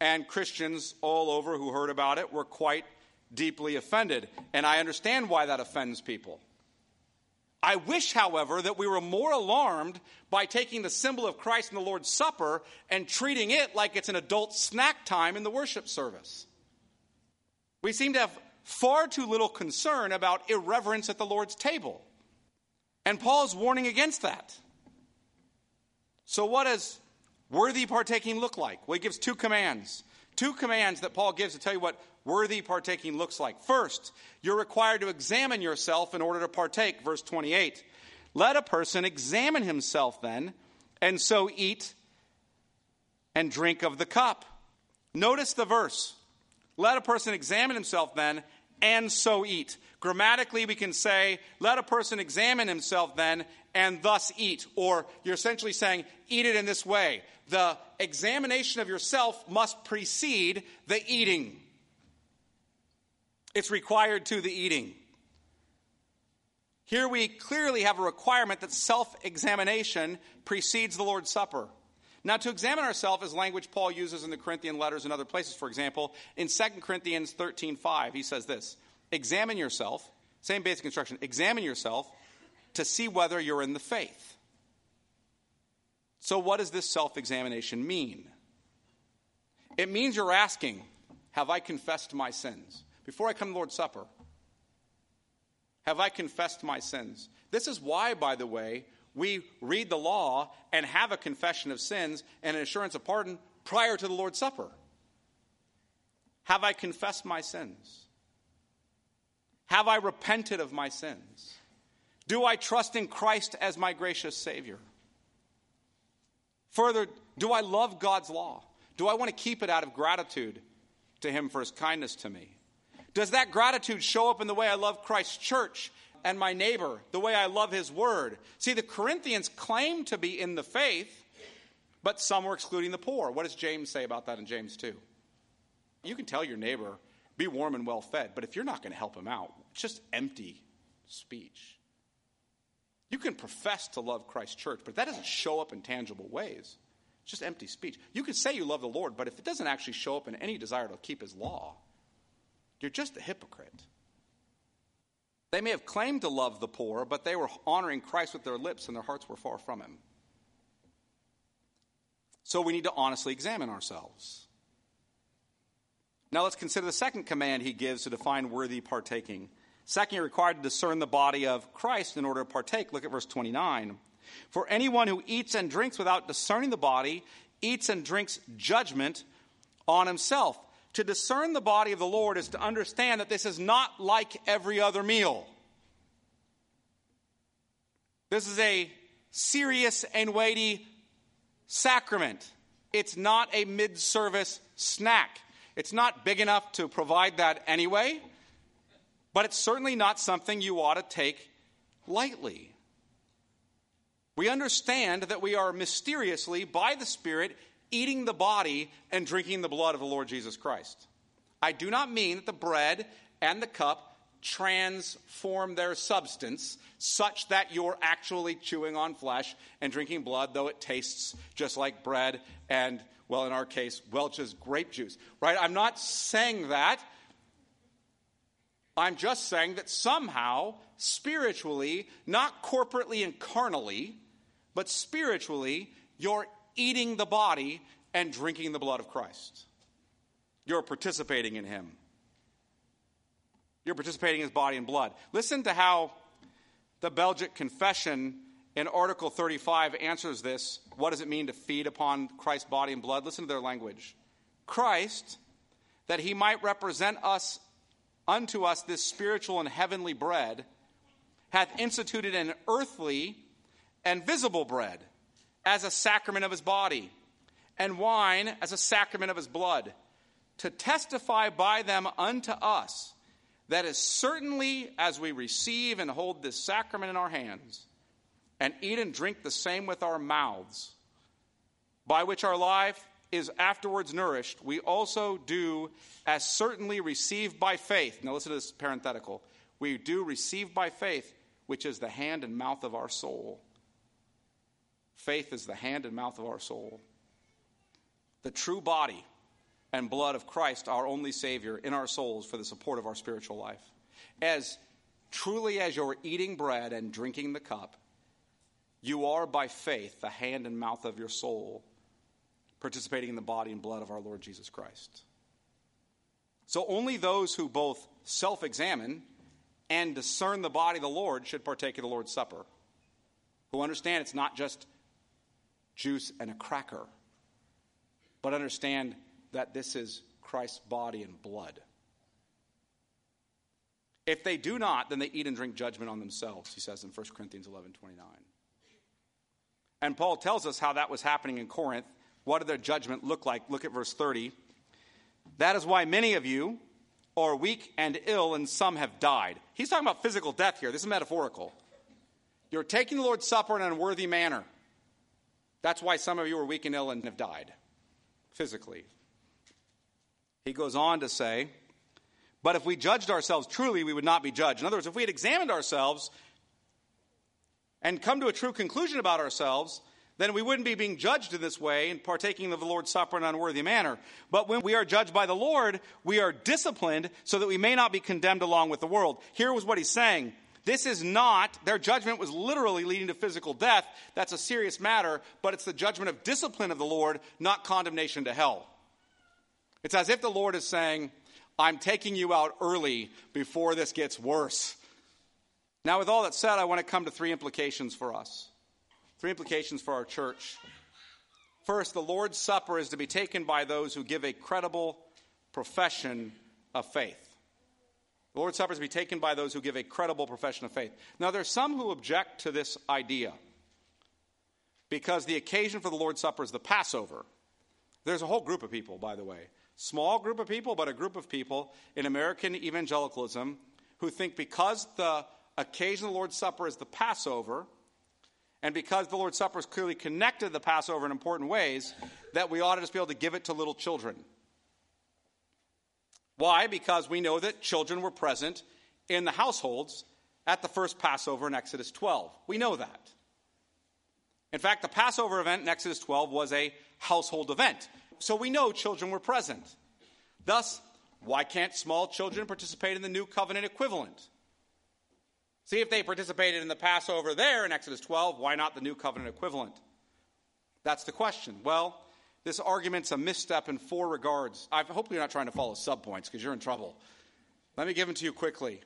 [0.00, 2.84] And Christians all over who heard about it were quite
[3.34, 4.28] deeply offended.
[4.52, 6.40] And I understand why that offends people.
[7.62, 9.98] I wish, however, that we were more alarmed
[10.30, 14.08] by taking the symbol of Christ in the Lord's Supper and treating it like it's
[14.08, 16.46] an adult snack time in the worship service.
[17.82, 22.00] We seem to have far too little concern about irreverence at the Lord's table.
[23.04, 24.56] And Paul is warning against that.
[26.26, 27.00] So, what does
[27.50, 28.86] worthy partaking look like?
[28.86, 30.04] Well, he gives two commands.
[30.36, 33.60] Two commands that Paul gives to tell you what worthy partaking looks like.
[33.62, 37.02] First, you're required to examine yourself in order to partake.
[37.02, 37.82] Verse 28.
[38.34, 40.54] Let a person examine himself then,
[41.00, 41.94] and so eat
[43.34, 44.44] and drink of the cup.
[45.14, 46.14] Notice the verse.
[46.76, 48.44] Let a person examine himself then,
[48.82, 49.76] and so eat.
[50.00, 54.66] Grammatically, we can say, let a person examine himself then and thus eat.
[54.76, 57.22] Or you're essentially saying, eat it in this way.
[57.48, 61.60] The examination of yourself must precede the eating.
[63.54, 64.94] It's required to the eating.
[66.84, 71.68] Here we clearly have a requirement that self examination precedes the Lord's Supper.
[72.28, 75.54] Now, to examine ourselves is language Paul uses in the Corinthian letters and other places.
[75.54, 78.76] For example, in 2 Corinthians 13 5, he says this
[79.10, 80.06] Examine yourself,
[80.42, 82.06] same basic instruction, examine yourself
[82.74, 84.36] to see whether you're in the faith.
[86.20, 88.28] So, what does this self examination mean?
[89.78, 90.82] It means you're asking,
[91.30, 92.84] Have I confessed my sins?
[93.06, 94.04] Before I come to Lord's Supper,
[95.86, 97.30] have I confessed my sins?
[97.52, 98.84] This is why, by the way,
[99.18, 103.38] we read the law and have a confession of sins and an assurance of pardon
[103.64, 104.68] prior to the Lord's Supper.
[106.44, 108.06] Have I confessed my sins?
[109.66, 111.54] Have I repented of my sins?
[112.26, 114.78] Do I trust in Christ as my gracious Savior?
[116.70, 117.06] Further,
[117.38, 118.62] do I love God's law?
[118.96, 120.60] Do I want to keep it out of gratitude
[121.20, 122.48] to Him for His kindness to me?
[123.14, 125.90] Does that gratitude show up in the way I love Christ's church
[126.24, 128.38] and my neighbor, the way I love His word?
[128.58, 131.10] See, the Corinthians claim to be in the faith,
[132.02, 133.30] but some were excluding the poor.
[133.30, 134.94] What does James say about that in James 2?
[136.04, 136.98] You can tell your neighbor,
[137.36, 138.30] be warm and well fed.
[138.34, 140.62] But if you're not going to help him out, it's just empty
[141.06, 141.78] speech.
[143.10, 146.76] You can profess to love Christ's church, but that doesn't show up in tangible ways.
[147.22, 147.98] It's just empty speech.
[148.12, 150.36] You can say you love the Lord, but if it doesn't actually show up in
[150.36, 151.76] any desire to keep his law,
[152.80, 153.82] you're just a hypocrite.
[155.50, 158.58] They may have claimed to love the poor, but they were honoring Christ with their
[158.58, 159.98] lips and their hearts were far from him.
[162.44, 164.46] So we need to honestly examine ourselves.
[166.30, 169.48] Now let's consider the second command he gives to define worthy partaking.
[169.86, 172.92] Second, you're required to discern the body of Christ in order to partake.
[172.92, 173.96] Look at verse 29.
[174.50, 177.24] For anyone who eats and drinks without discerning the body
[177.62, 179.24] eats and drinks judgment
[179.86, 180.58] on himself.
[180.98, 184.36] To discern the body of the Lord is to understand that this is not like
[184.48, 185.46] every other meal.
[188.30, 188.90] This is a
[189.30, 190.84] serious and weighty
[191.68, 192.50] sacrament.
[192.92, 195.38] It's not a mid service snack.
[195.76, 198.20] It's not big enough to provide that anyway,
[199.32, 201.48] but it's certainly not something you ought to take
[202.08, 202.72] lightly.
[204.34, 207.56] We understand that we are mysteriously, by the Spirit,
[207.90, 211.06] eating the body and drinking the blood of the Lord Jesus Christ.
[211.62, 213.06] I do not mean that the bread
[213.40, 214.04] and the cup
[214.40, 220.80] transform their substance such that you're actually chewing on flesh and drinking blood, though it
[220.80, 225.56] tastes just like bread and well, in our case, Welch's grape juice, right?
[225.60, 226.98] I'm not saying that.
[228.96, 234.16] I'm just saying that somehow, spiritually, not corporately and carnally,
[234.74, 236.46] but spiritually, you're
[236.78, 237.82] eating the body
[238.14, 239.64] and drinking the blood of Christ.
[240.64, 241.92] You're participating in Him.
[243.84, 245.12] You're participating in His body and blood.
[245.32, 246.12] Listen to how
[247.00, 248.40] the Belgic Confession
[248.76, 250.80] in Article 35 answers this.
[250.96, 253.24] What does it mean to feed upon Christ's body and blood?
[253.24, 254.14] Listen to their language.
[254.66, 255.38] Christ,
[256.06, 257.58] that he might represent us
[258.26, 260.64] unto us this spiritual and heavenly bread,
[261.50, 263.36] hath instituted an earthly
[264.04, 265.00] and visible bread
[265.68, 267.10] as a sacrament of his body,
[267.78, 269.92] and wine as a sacrament of his blood,
[270.56, 273.12] to testify by them unto us
[273.68, 277.84] that as certainly as we receive and hold this sacrament in our hands,
[278.58, 280.92] and eat and drink the same with our mouths,
[282.06, 285.90] by which our life is afterwards nourished, we also do
[286.26, 288.24] as certainly receive by faith.
[288.24, 289.42] Now, listen to this parenthetical.
[289.80, 291.30] We do receive by faith,
[291.66, 293.60] which is the hand and mouth of our soul.
[295.18, 297.00] Faith is the hand and mouth of our soul.
[298.42, 299.24] The true body
[299.92, 303.14] and blood of Christ, our only Savior, in our souls for the support of our
[303.14, 303.82] spiritual life.
[304.42, 304.78] As
[305.30, 307.96] Truly, as you're eating bread and drinking the cup,
[309.00, 311.84] you are by faith the hand and mouth of your soul,
[312.80, 315.22] participating in the body and blood of our Lord Jesus Christ.
[316.66, 319.22] So only those who both self examine
[319.90, 322.64] and discern the body of the Lord should partake of the Lord's Supper,
[323.70, 324.86] who understand it's not just
[325.98, 327.06] juice and a cracker,
[328.40, 329.14] but understand
[329.52, 331.80] that this is Christ's body and blood.
[334.26, 337.10] If they do not, then they eat and drink judgment on themselves, he says in
[337.10, 338.24] 1 Corinthians 11 29.
[340.00, 342.06] And Paul tells us how that was happening in Corinth.
[342.44, 343.62] What did their judgment look like?
[343.68, 344.52] Look at verse 30.
[345.58, 346.78] That is why many of you
[347.36, 349.58] are weak and ill, and some have died.
[349.74, 350.92] He's talking about physical death here.
[350.92, 351.72] This is metaphorical.
[352.70, 354.62] You're taking the Lord's Supper in an unworthy manner.
[355.82, 357.72] That's why some of you are weak and ill and have died
[358.52, 359.04] physically.
[360.64, 361.70] He goes on to say,
[362.62, 364.80] but if we judged ourselves truly, we would not be judged.
[364.80, 366.30] In other words, if we had examined ourselves
[368.02, 370.00] and come to a true conclusion about ourselves,
[370.38, 373.36] then we wouldn't be being judged in this way and partaking of the Lord's Supper
[373.36, 374.18] in an unworthy manner.
[374.50, 377.94] But when we are judged by the Lord, we are disciplined so that we may
[377.94, 379.42] not be condemned along with the world.
[379.52, 380.52] Here was what he's saying.
[380.88, 384.06] This is not, their judgment was literally leading to physical death.
[384.34, 388.44] That's a serious matter, but it's the judgment of discipline of the Lord, not condemnation
[388.44, 388.86] to hell.
[390.02, 391.30] It's as if the Lord is saying,
[391.78, 394.96] I'm taking you out early before this gets worse.
[396.06, 398.70] Now, with all that said, I want to come to three implications for us.
[399.40, 400.78] Three implications for our church.
[401.84, 405.18] First, the Lord's Supper is to be taken by those who give a credible
[405.74, 406.52] profession
[406.94, 407.47] of faith.
[408.54, 410.92] The Lord's Supper is to be taken by those who give a credible profession of
[410.92, 411.12] faith.
[411.38, 413.52] Now, there are some who object to this idea
[415.10, 417.46] because the occasion for the Lord's Supper is the Passover.
[418.24, 421.12] There's a whole group of people, by the way, small group of people, but a
[421.12, 423.78] group of people in American evangelicalism
[424.18, 425.44] who think because the
[425.76, 427.86] occasion of the Lord's Supper is the Passover,
[428.82, 432.14] and because the Lord's Supper is clearly connected to the Passover in important ways,
[432.54, 434.36] that we ought to just be able to give it to little children.
[436.58, 436.88] Why?
[436.88, 438.82] Because we know that children were present
[439.28, 440.24] in the households
[440.66, 442.50] at the first Passover in Exodus 12.
[442.66, 443.30] We know that.
[444.72, 448.08] In fact, the Passover event in Exodus 12 was a household event.
[448.38, 449.84] So we know children were present.
[450.66, 451.00] Thus,
[451.40, 454.48] why can't small children participate in the new covenant equivalent?
[455.84, 459.14] See, if they participated in the Passover there in Exodus 12, why not the new
[459.14, 459.94] covenant equivalent?
[461.02, 461.76] That's the question.
[461.82, 462.20] Well,
[462.68, 464.88] this argument's a misstep in four regards.
[464.92, 467.16] I hope you're not trying to follow subpoints because you're in trouble.
[467.96, 469.00] Let me give them to you quickly.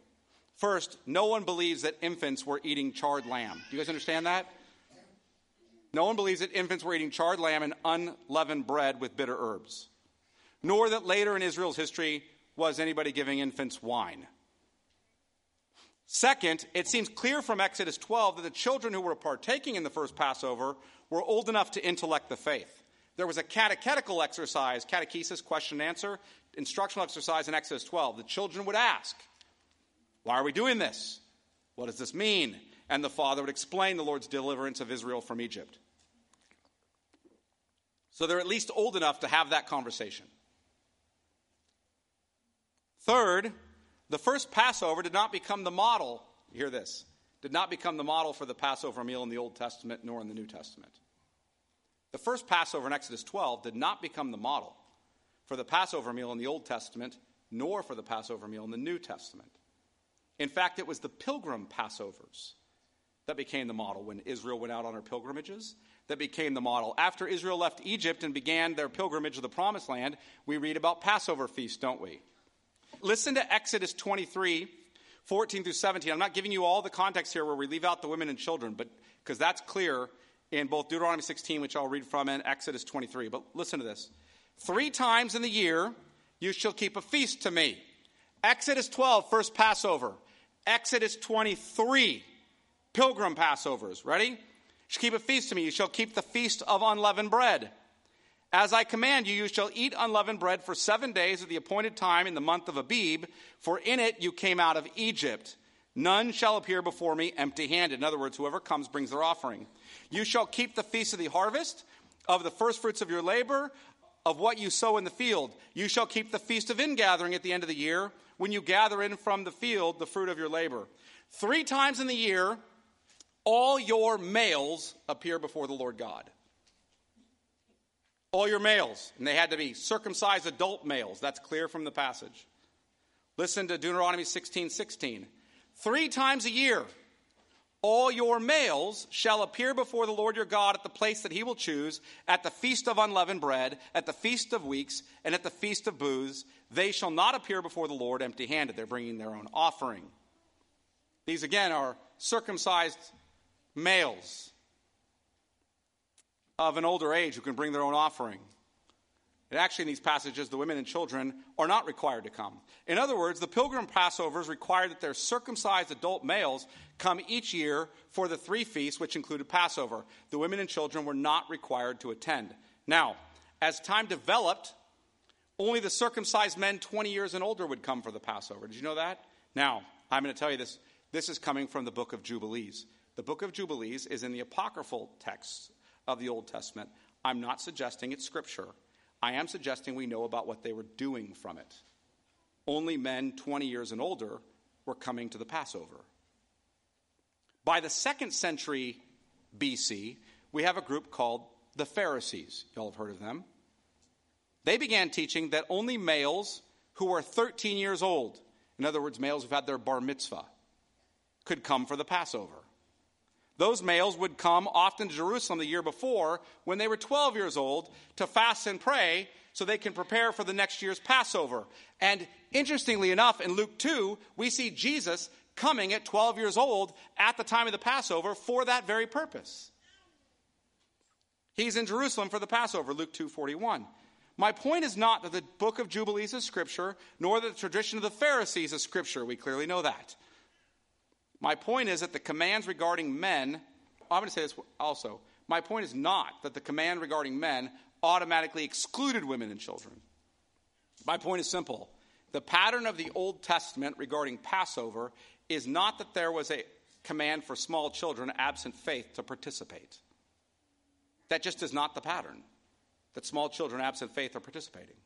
[0.56, 3.62] First, no one believes that infants were eating charred lamb.
[3.70, 4.50] Do you guys understand that?
[5.94, 9.88] No one believes that infants were eating charred lamb and unleavened bread with bitter herbs,
[10.62, 12.24] nor that later in Israel's history
[12.56, 14.26] was anybody giving infants wine.
[16.06, 19.90] Second, it seems clear from Exodus 12 that the children who were partaking in the
[19.90, 20.74] first Passover
[21.10, 22.81] were old enough to intellect the faith.
[23.16, 26.18] There was a catechetical exercise, catechesis, question and answer,
[26.54, 28.16] instructional exercise in Exodus 12.
[28.16, 29.16] The children would ask,
[30.22, 31.20] Why are we doing this?
[31.74, 32.56] What does this mean?
[32.88, 35.78] And the father would explain the Lord's deliverance of Israel from Egypt.
[38.10, 40.26] So they're at least old enough to have that conversation.
[43.00, 43.52] Third,
[44.10, 47.04] the first Passover did not become the model, hear this,
[47.40, 50.28] did not become the model for the Passover meal in the Old Testament nor in
[50.28, 50.92] the New Testament.
[52.12, 54.76] The first Passover in Exodus 12 did not become the model
[55.46, 57.16] for the Passover meal in the Old Testament
[57.50, 59.50] nor for the Passover meal in the New Testament.
[60.38, 62.52] In fact, it was the pilgrim Passovers
[63.26, 65.76] that became the model when Israel went out on her pilgrimages,
[66.08, 66.94] that became the model.
[66.98, 71.00] After Israel left Egypt and began their pilgrimage to the Promised Land, we read about
[71.00, 72.20] Passover feasts, don't we?
[73.00, 74.68] Listen to Exodus 23,
[75.24, 76.10] 14 through 17.
[76.12, 78.36] I'm not giving you all the context here where we leave out the women and
[78.36, 78.88] children, but
[79.22, 80.08] because that's clear
[80.52, 83.28] in both Deuteronomy 16, which I'll read from, and Exodus 23.
[83.28, 84.10] But listen to this.
[84.58, 85.92] Three times in the year
[86.38, 87.78] you shall keep a feast to me.
[88.44, 90.12] Exodus 12, first Passover.
[90.66, 92.22] Exodus 23,
[92.92, 94.04] pilgrim Passovers.
[94.04, 94.26] Ready?
[94.26, 94.36] You
[94.88, 95.64] shall keep a feast to me.
[95.64, 97.70] You shall keep the feast of unleavened bread.
[98.52, 101.96] As I command you, you shall eat unleavened bread for seven days at the appointed
[101.96, 103.24] time in the month of Abib,
[103.58, 105.56] for in it you came out of Egypt.
[105.94, 107.98] None shall appear before me empty handed.
[107.98, 109.66] In other words, whoever comes brings their offering.
[110.10, 111.84] You shall keep the feast of the harvest,
[112.28, 113.70] of the firstfruits of your labor,
[114.24, 115.52] of what you sow in the field.
[115.74, 118.62] You shall keep the feast of ingathering at the end of the year, when you
[118.62, 120.88] gather in from the field the fruit of your labor.
[121.30, 122.56] Three times in the year,
[123.44, 126.30] all your males appear before the Lord God
[128.32, 131.20] all your males, and they had to be circumcised adult males.
[131.20, 132.46] That's clear from the passage.
[133.36, 135.26] Listen to Deuteronomy 16 16.
[135.76, 136.84] Three times a year.
[137.82, 141.42] All your males shall appear before the Lord your God at the place that he
[141.42, 145.42] will choose, at the feast of unleavened bread, at the feast of weeks, and at
[145.42, 146.44] the feast of booths.
[146.70, 148.76] They shall not appear before the Lord empty handed.
[148.76, 150.04] They're bringing their own offering.
[151.26, 152.98] These, again, are circumcised
[153.74, 154.52] males
[156.56, 158.38] of an older age who can bring their own offering.
[159.52, 162.54] And actually, in these passages, the women and children are not required to come.
[162.86, 167.90] In other words, the pilgrim Passovers required that their circumcised adult males come each year
[168.12, 170.06] for the three feasts, which included Passover.
[170.30, 172.54] The women and children were not required to attend.
[172.86, 173.16] Now,
[173.60, 174.72] as time developed,
[175.58, 178.66] only the circumcised men 20 years and older would come for the Passover.
[178.66, 179.22] Did you know that?
[179.54, 180.78] Now, I'm going to tell you this.
[181.12, 182.86] This is coming from the book of Jubilees.
[183.16, 185.70] The book of Jubilees is in the apocryphal texts
[186.08, 186.88] of the Old Testament.
[187.22, 188.68] I'm not suggesting it's scripture.
[189.22, 191.74] I am suggesting we know about what they were doing from it.
[192.66, 194.40] Only men 20 years and older
[194.84, 196.04] were coming to the Passover.
[197.64, 198.98] By the second century
[199.56, 200.16] BC,
[200.50, 201.46] we have a group called
[201.76, 202.64] the Pharisees.
[202.74, 203.44] Y'all have heard of them.
[204.64, 206.62] They began teaching that only males
[206.94, 208.40] who were 13 years old,
[208.78, 210.44] in other words, males who've had their bar mitzvah,
[211.44, 212.61] could come for the Passover.
[213.62, 217.56] Those males would come often to Jerusalem the year before when they were 12 years
[217.56, 221.62] old to fast and pray so they can prepare for the next year's Passover.
[222.00, 227.36] And interestingly enough, in Luke 2, we see Jesus coming at 12 years old at
[227.36, 229.70] the time of the Passover for that very purpose.
[231.54, 233.86] He's in Jerusalem for the Passover, Luke 2:41.
[234.36, 237.96] My point is not that the book of Jubilees is scripture, nor that the tradition
[237.96, 239.24] of the Pharisees is scripture.
[239.24, 240.16] We clearly know that.
[241.42, 243.60] My point is that the commands regarding men,
[244.10, 245.20] I'm going to say this also.
[245.48, 247.70] My point is not that the command regarding men
[248.02, 250.00] automatically excluded women and children.
[251.04, 251.90] My point is simple.
[252.30, 255.12] The pattern of the Old Testament regarding Passover
[255.48, 256.62] is not that there was a
[257.02, 259.96] command for small children absent faith to participate.
[261.28, 262.44] That just is not the pattern,
[263.14, 264.96] that small children absent faith are participating.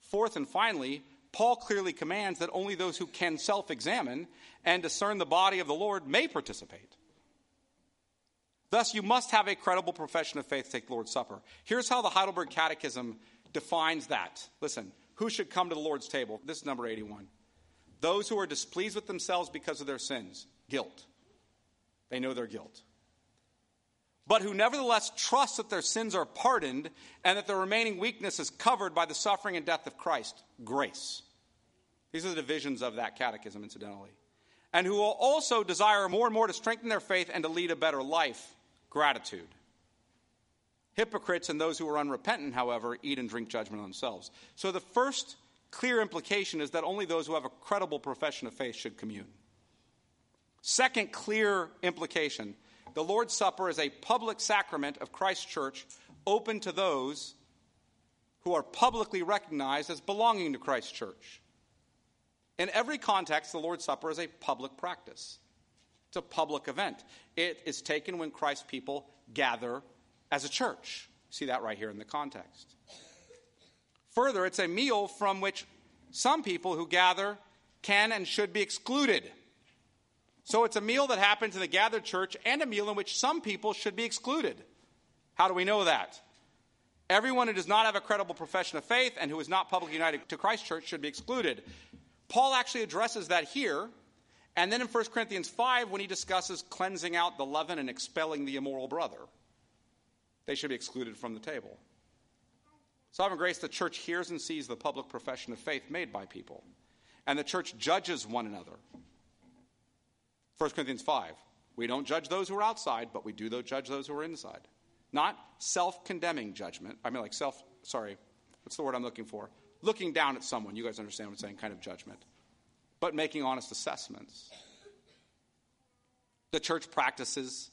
[0.00, 4.28] Fourth and finally, Paul clearly commands that only those who can self examine
[4.64, 6.96] and discern the body of the Lord may participate.
[8.70, 11.40] Thus, you must have a credible profession of faith to take the Lord's Supper.
[11.64, 13.18] Here's how the Heidelberg Catechism
[13.52, 14.46] defines that.
[14.60, 16.40] Listen, who should come to the Lord's table?
[16.44, 17.28] This is number 81.
[18.00, 21.06] Those who are displeased with themselves because of their sins, guilt.
[22.10, 22.82] They know their guilt.
[24.28, 26.90] But who nevertheless trust that their sins are pardoned
[27.24, 31.22] and that their remaining weakness is covered by the suffering and death of Christ, grace.
[32.12, 34.10] These are the divisions of that catechism, incidentally.
[34.74, 37.70] And who will also desire more and more to strengthen their faith and to lead
[37.70, 38.54] a better life,
[38.90, 39.48] gratitude.
[40.92, 44.30] Hypocrites and those who are unrepentant, however, eat and drink judgment on themselves.
[44.56, 45.36] So the first
[45.70, 49.28] clear implication is that only those who have a credible profession of faith should commune.
[50.60, 52.54] Second clear implication
[52.98, 55.86] the Lord's Supper is a public sacrament of Christ's church
[56.26, 57.36] open to those
[58.40, 61.40] who are publicly recognized as belonging to Christ's church.
[62.58, 65.38] In every context, the Lord's Supper is a public practice.
[66.08, 67.04] It's a public event.
[67.36, 69.80] It is taken when Christ's people gather
[70.32, 71.08] as a church.
[71.30, 72.74] See that right here in the context.
[74.10, 75.66] Further, it's a meal from which
[76.10, 77.38] some people who gather
[77.80, 79.30] can and should be excluded.
[80.48, 83.18] So it's a meal that happens in the gathered church and a meal in which
[83.18, 84.56] some people should be excluded.
[85.34, 86.18] How do we know that?
[87.10, 89.92] Everyone who does not have a credible profession of faith and who is not publicly
[89.94, 91.62] united to Christ Church should be excluded.
[92.28, 93.90] Paul actually addresses that here.
[94.56, 98.46] And then in 1 Corinthians 5, when he discusses cleansing out the leaven and expelling
[98.46, 99.20] the immoral brother,
[100.46, 101.76] they should be excluded from the table.
[103.12, 106.64] Sovereign grace, the church hears and sees the public profession of faith made by people,
[107.26, 108.72] and the church judges one another.
[110.58, 111.32] 1 Corinthians 5.
[111.76, 114.66] We don't judge those who are outside, but we do judge those who are inside.
[115.12, 116.98] Not self condemning judgment.
[117.04, 118.16] I mean, like self, sorry,
[118.64, 119.50] what's the word I'm looking for?
[119.82, 122.24] looking down at someone, you guys understand what I'm saying, kind of judgment,
[123.00, 124.50] but making honest assessments.
[126.50, 127.70] The church practices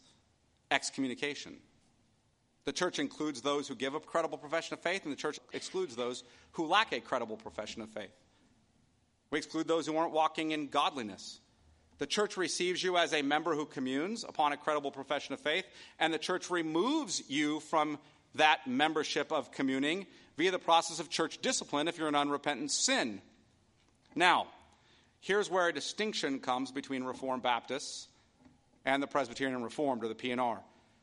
[0.70, 1.58] excommunication.
[2.66, 5.96] The church includes those who give a credible profession of faith, and the church excludes
[5.96, 6.24] those
[6.54, 8.12] who lack a credible profession of faith.
[9.32, 11.40] We exclude those who aren't walking in godliness.
[11.98, 15.66] The church receives you as a member who communes upon a credible profession of faith,
[16.00, 17.98] and the church removes you from
[18.36, 20.06] that membership of communing
[20.38, 23.22] via the process of church discipline if you're an unrepentant sin.
[24.14, 24.48] Now,
[25.22, 28.08] here's where a distinction comes between Reformed Baptists
[28.86, 30.60] and the Presbyterian Reformed or the P&R.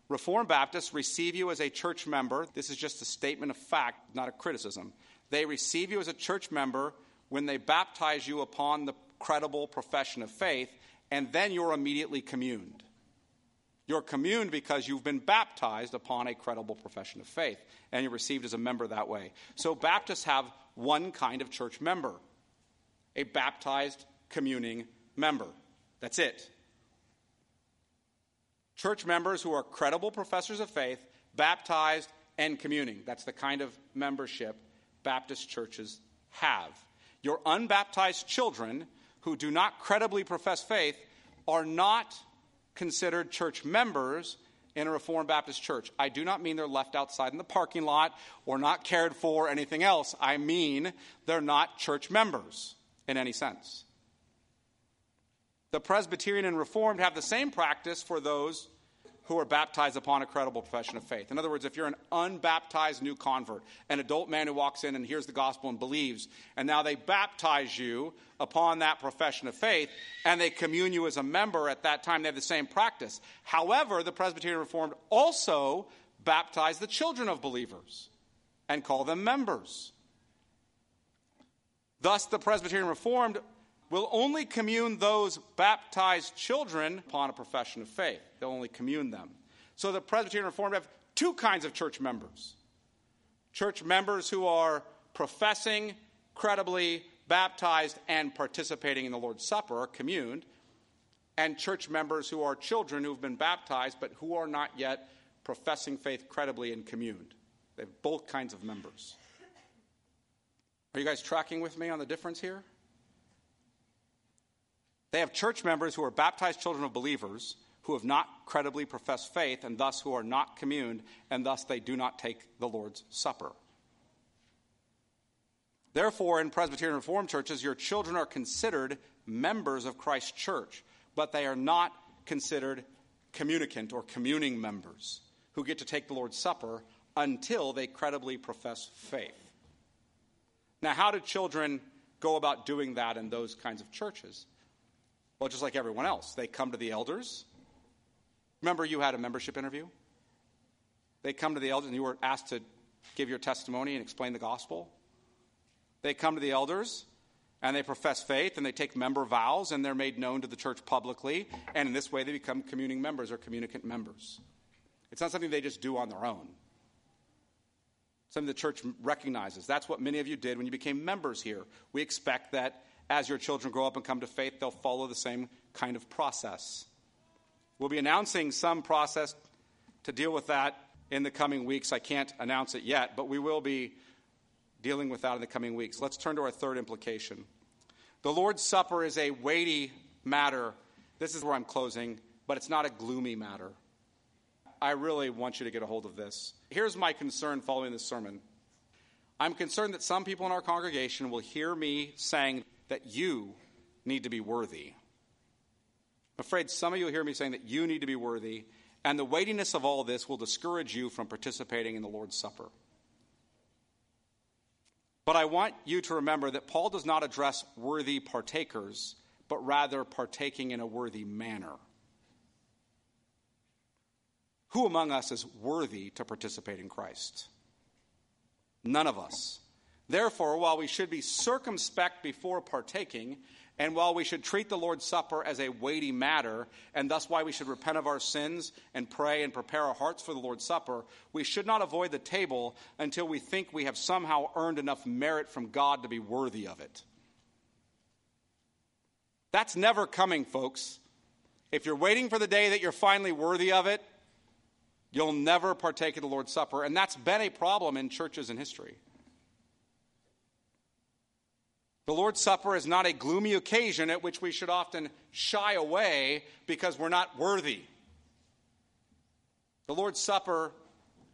[0.09, 2.47] Reformed Baptists receive you as a church member.
[2.55, 4.93] This is just a statement of fact, not a criticism.
[5.31, 6.93] They receive you as a church member
[7.33, 10.69] when they baptize you upon the credible profession of faith,
[11.11, 12.83] and then you're immediately communed.
[13.87, 17.57] You're communed because you've been baptized upon a credible profession of faith,
[17.91, 19.33] and you're received as a member that way.
[19.55, 22.13] So, Baptists have one kind of church member
[23.17, 24.85] a baptized communing
[25.17, 25.49] member.
[26.01, 26.49] That's it.
[28.77, 30.99] Church members who are credible professors of faith,
[31.35, 33.03] baptized, and communing.
[33.07, 34.57] That's the kind of membership
[35.03, 36.73] Baptist churches have.
[37.23, 38.87] Your unbaptized children
[39.21, 40.97] who do not credibly profess faith
[41.47, 42.15] are not
[42.75, 44.37] considered church members
[44.75, 45.93] in a Reformed Baptist church.
[45.99, 48.15] I do not mean they're left outside in the parking lot
[48.47, 50.15] or not cared for or anything else.
[50.21, 50.93] I mean
[51.27, 52.75] they're not church members
[53.07, 53.85] in any sense.
[55.71, 58.69] The Presbyterian and Reformed have the same practice for those
[59.25, 61.31] who are baptized upon a credible profession of faith.
[61.31, 64.97] In other words, if you're an unbaptized new convert, an adult man who walks in
[64.97, 69.55] and hears the gospel and believes, and now they baptize you upon that profession of
[69.55, 69.89] faith,
[70.25, 73.21] and they commune you as a member at that time, they have the same practice.
[73.45, 75.87] However, the Presbyterian Reformed also
[76.25, 78.09] baptize the children of believers
[78.69, 79.93] and call them members.
[82.01, 83.39] Thus, the Presbyterian Reformed
[83.93, 88.23] will only commune those baptized children upon a profession of faith.
[88.41, 89.29] They'll only commune them.
[89.77, 92.55] So the Presbyterian Reformed have two kinds of church members
[93.53, 94.83] church members who are
[95.13, 95.93] professing,
[96.35, 100.47] credibly baptized, and participating in the Lord's Supper, communed,
[101.37, 105.11] and church members who are children who've been baptized but who are not yet
[105.45, 107.35] professing faith credibly and communed.
[107.77, 109.17] They have both kinds of members.
[110.95, 112.65] Are you guys tracking with me on the difference here?
[115.13, 119.35] They have church members who are baptized children of believers who have not credibly professed
[119.35, 123.05] faith and thus who are not communed and thus they do not take the Lord's
[123.11, 123.53] Supper.
[125.93, 130.83] Therefore, in Presbyterian Reformed churches, your children are considered members of Christ's church,
[131.15, 131.93] but they are not
[132.25, 132.85] considered
[133.33, 135.21] communicant or communing members
[135.53, 136.83] who get to take the Lord's Supper
[137.17, 139.35] until they credibly profess faith.
[140.81, 141.81] Now, how do children
[142.21, 144.47] go about doing that in those kinds of churches?
[145.43, 147.47] Well, just like everyone else, they come to the elders.
[148.61, 149.89] Remember, you had a membership interview?
[151.25, 152.61] They come to the elders and you were asked to
[153.17, 154.89] give your testimony and explain the gospel.
[156.03, 157.07] They come to the elders
[157.61, 160.55] and they profess faith and they take member vows and they're made known to the
[160.55, 161.49] church publicly.
[161.75, 164.41] And in this way, they become communing members or communicant members.
[165.11, 166.47] It's not something they just do on their own,
[168.29, 169.67] something the church recognizes.
[169.67, 171.65] That's what many of you did when you became members here.
[171.93, 175.15] We expect that as your children grow up and come to faith, they'll follow the
[175.15, 176.87] same kind of process.
[177.79, 179.35] We'll be announcing some process
[180.05, 180.79] to deal with that
[181.11, 181.93] in the coming weeks.
[181.93, 183.93] I can't announce it yet, but we will be
[184.81, 186.01] dealing with that in the coming weeks.
[186.01, 187.45] Let's turn to our third implication.
[188.23, 189.93] The Lord's Supper is a weighty
[190.25, 190.73] matter.
[191.19, 193.73] This is where I'm closing, but it's not a gloomy matter.
[194.81, 196.55] I really want you to get a hold of this.
[196.71, 198.41] Here's my concern following this sermon.
[199.39, 203.55] I'm concerned that some people in our congregation will hear me saying that you
[204.05, 204.93] need to be worthy.
[206.39, 208.67] I'm afraid some of you will hear me saying that you need to be worthy,
[209.03, 212.69] and the weightiness of all this will discourage you from participating in the Lord's Supper.
[215.25, 219.15] But I want you to remember that Paul does not address worthy partakers,
[219.49, 221.77] but rather partaking in a worthy manner.
[224.73, 227.49] Who among us is worthy to participate in Christ?
[228.85, 229.62] None of us.
[230.13, 233.39] Therefore, while we should be circumspect before partaking,
[233.79, 237.45] and while we should treat the Lord's Supper as a weighty matter, and thus why
[237.45, 240.67] we should repent of our sins and pray and prepare our hearts for the Lord's
[240.67, 245.07] Supper, we should not avoid the table until we think we have somehow earned enough
[245.07, 247.03] merit from God to be worthy of it.
[249.51, 250.99] That's never coming, folks.
[251.71, 254.03] If you're waiting for the day that you're finally worthy of it,
[255.11, 256.85] you'll never partake of the Lord's Supper.
[256.85, 258.99] And that's been a problem in churches in history.
[262.07, 266.43] The Lord's Supper is not a gloomy occasion at which we should often shy away
[266.67, 267.83] because we're not worthy.
[269.87, 270.73] The Lord's Supper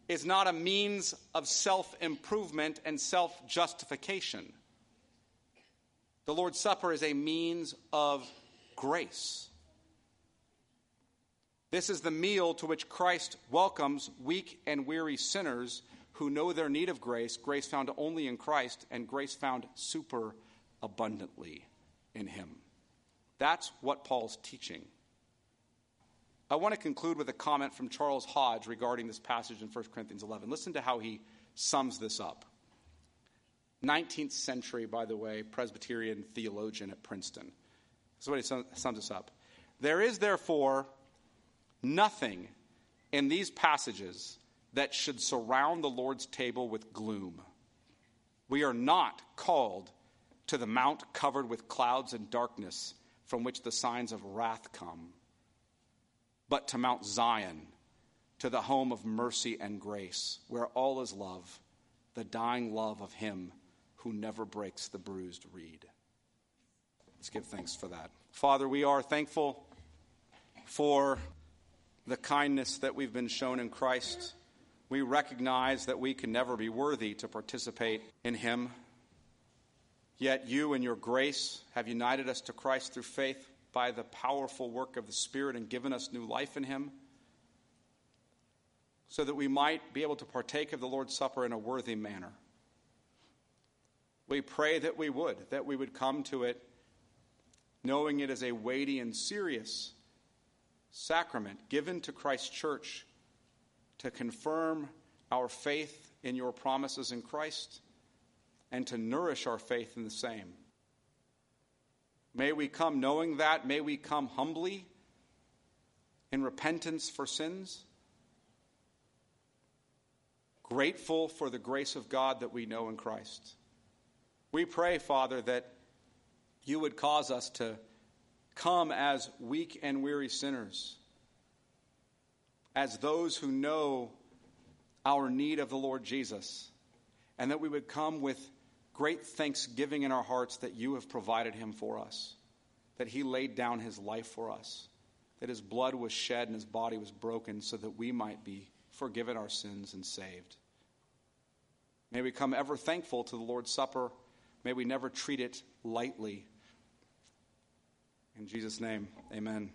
[0.07, 4.53] is not a means of self improvement and self justification.
[6.25, 8.27] The Lord's Supper is a means of
[8.75, 9.49] grace.
[11.71, 15.81] This is the meal to which Christ welcomes weak and weary sinners
[16.13, 20.35] who know their need of grace, grace found only in Christ, and grace found super
[20.81, 21.65] abundantly
[22.13, 22.49] in him.
[23.37, 24.85] That's what Paul's teaching.
[26.51, 29.85] I want to conclude with a comment from Charles Hodge regarding this passage in 1
[29.93, 30.49] Corinthians 11.
[30.49, 31.21] Listen to how he
[31.53, 32.45] sums this up.
[33.83, 37.51] 19th century, by the way, Presbyterian theologian at Princeton.
[38.17, 39.31] This is what he sums us up.
[39.79, 40.87] There is, therefore,
[41.81, 42.49] nothing
[43.11, 44.37] in these passages
[44.73, 47.41] that should surround the Lord's table with gloom.
[48.49, 49.91] We are not called
[50.49, 52.95] to the mount covered with clouds and darkness
[53.25, 55.09] from which the signs of wrath come,
[56.49, 57.67] but to Mount Zion,
[58.39, 61.59] to the home of mercy and grace, where all is love,
[62.15, 63.51] the dying love of Him
[63.97, 65.85] who never breaks the bruised reed.
[67.17, 68.09] Let's give thanks for that.
[68.31, 69.63] Father, we are thankful
[70.65, 71.19] for
[72.07, 74.33] the kindness that we've been shown in Christ.
[74.89, 78.71] We recognize that we can never be worthy to participate in Him.
[80.19, 84.69] Yet you, in your grace, have united us to Christ through faith by the powerful
[84.69, 86.91] work of the Spirit and given us new life in Him,
[89.07, 91.95] so that we might be able to partake of the Lord's Supper in a worthy
[91.95, 92.33] manner.
[94.27, 96.61] We pray that we would, that we would come to it
[97.83, 99.93] knowing it is a weighty and serious
[100.91, 103.05] sacrament given to Christ's church
[103.99, 104.89] to confirm
[105.31, 107.81] our faith in your promises in Christ
[108.71, 110.53] and to nourish our faith in the same.
[112.33, 113.67] May we come knowing that.
[113.67, 114.85] May we come humbly
[116.31, 117.83] in repentance for sins,
[120.61, 123.55] grateful for the grace of God that we know in Christ.
[124.51, 125.73] We pray, Father, that
[126.63, 127.77] you would cause us to
[128.53, 130.95] come as weak and weary sinners,
[132.75, 134.11] as those who know
[135.05, 136.69] our need of the Lord Jesus,
[137.39, 138.39] and that we would come with
[138.99, 142.35] great thanksgiving in our hearts that you have provided him for us,
[142.97, 144.89] that he laid down his life for us,
[145.39, 148.69] that his blood was shed and his body was broken so that we might be
[148.89, 150.57] forgiven our sins and saved.
[152.11, 154.11] May we come ever thankful to the Lord's Supper.
[154.65, 156.45] May we never treat it lightly.
[158.37, 159.69] In Jesus' name, amen.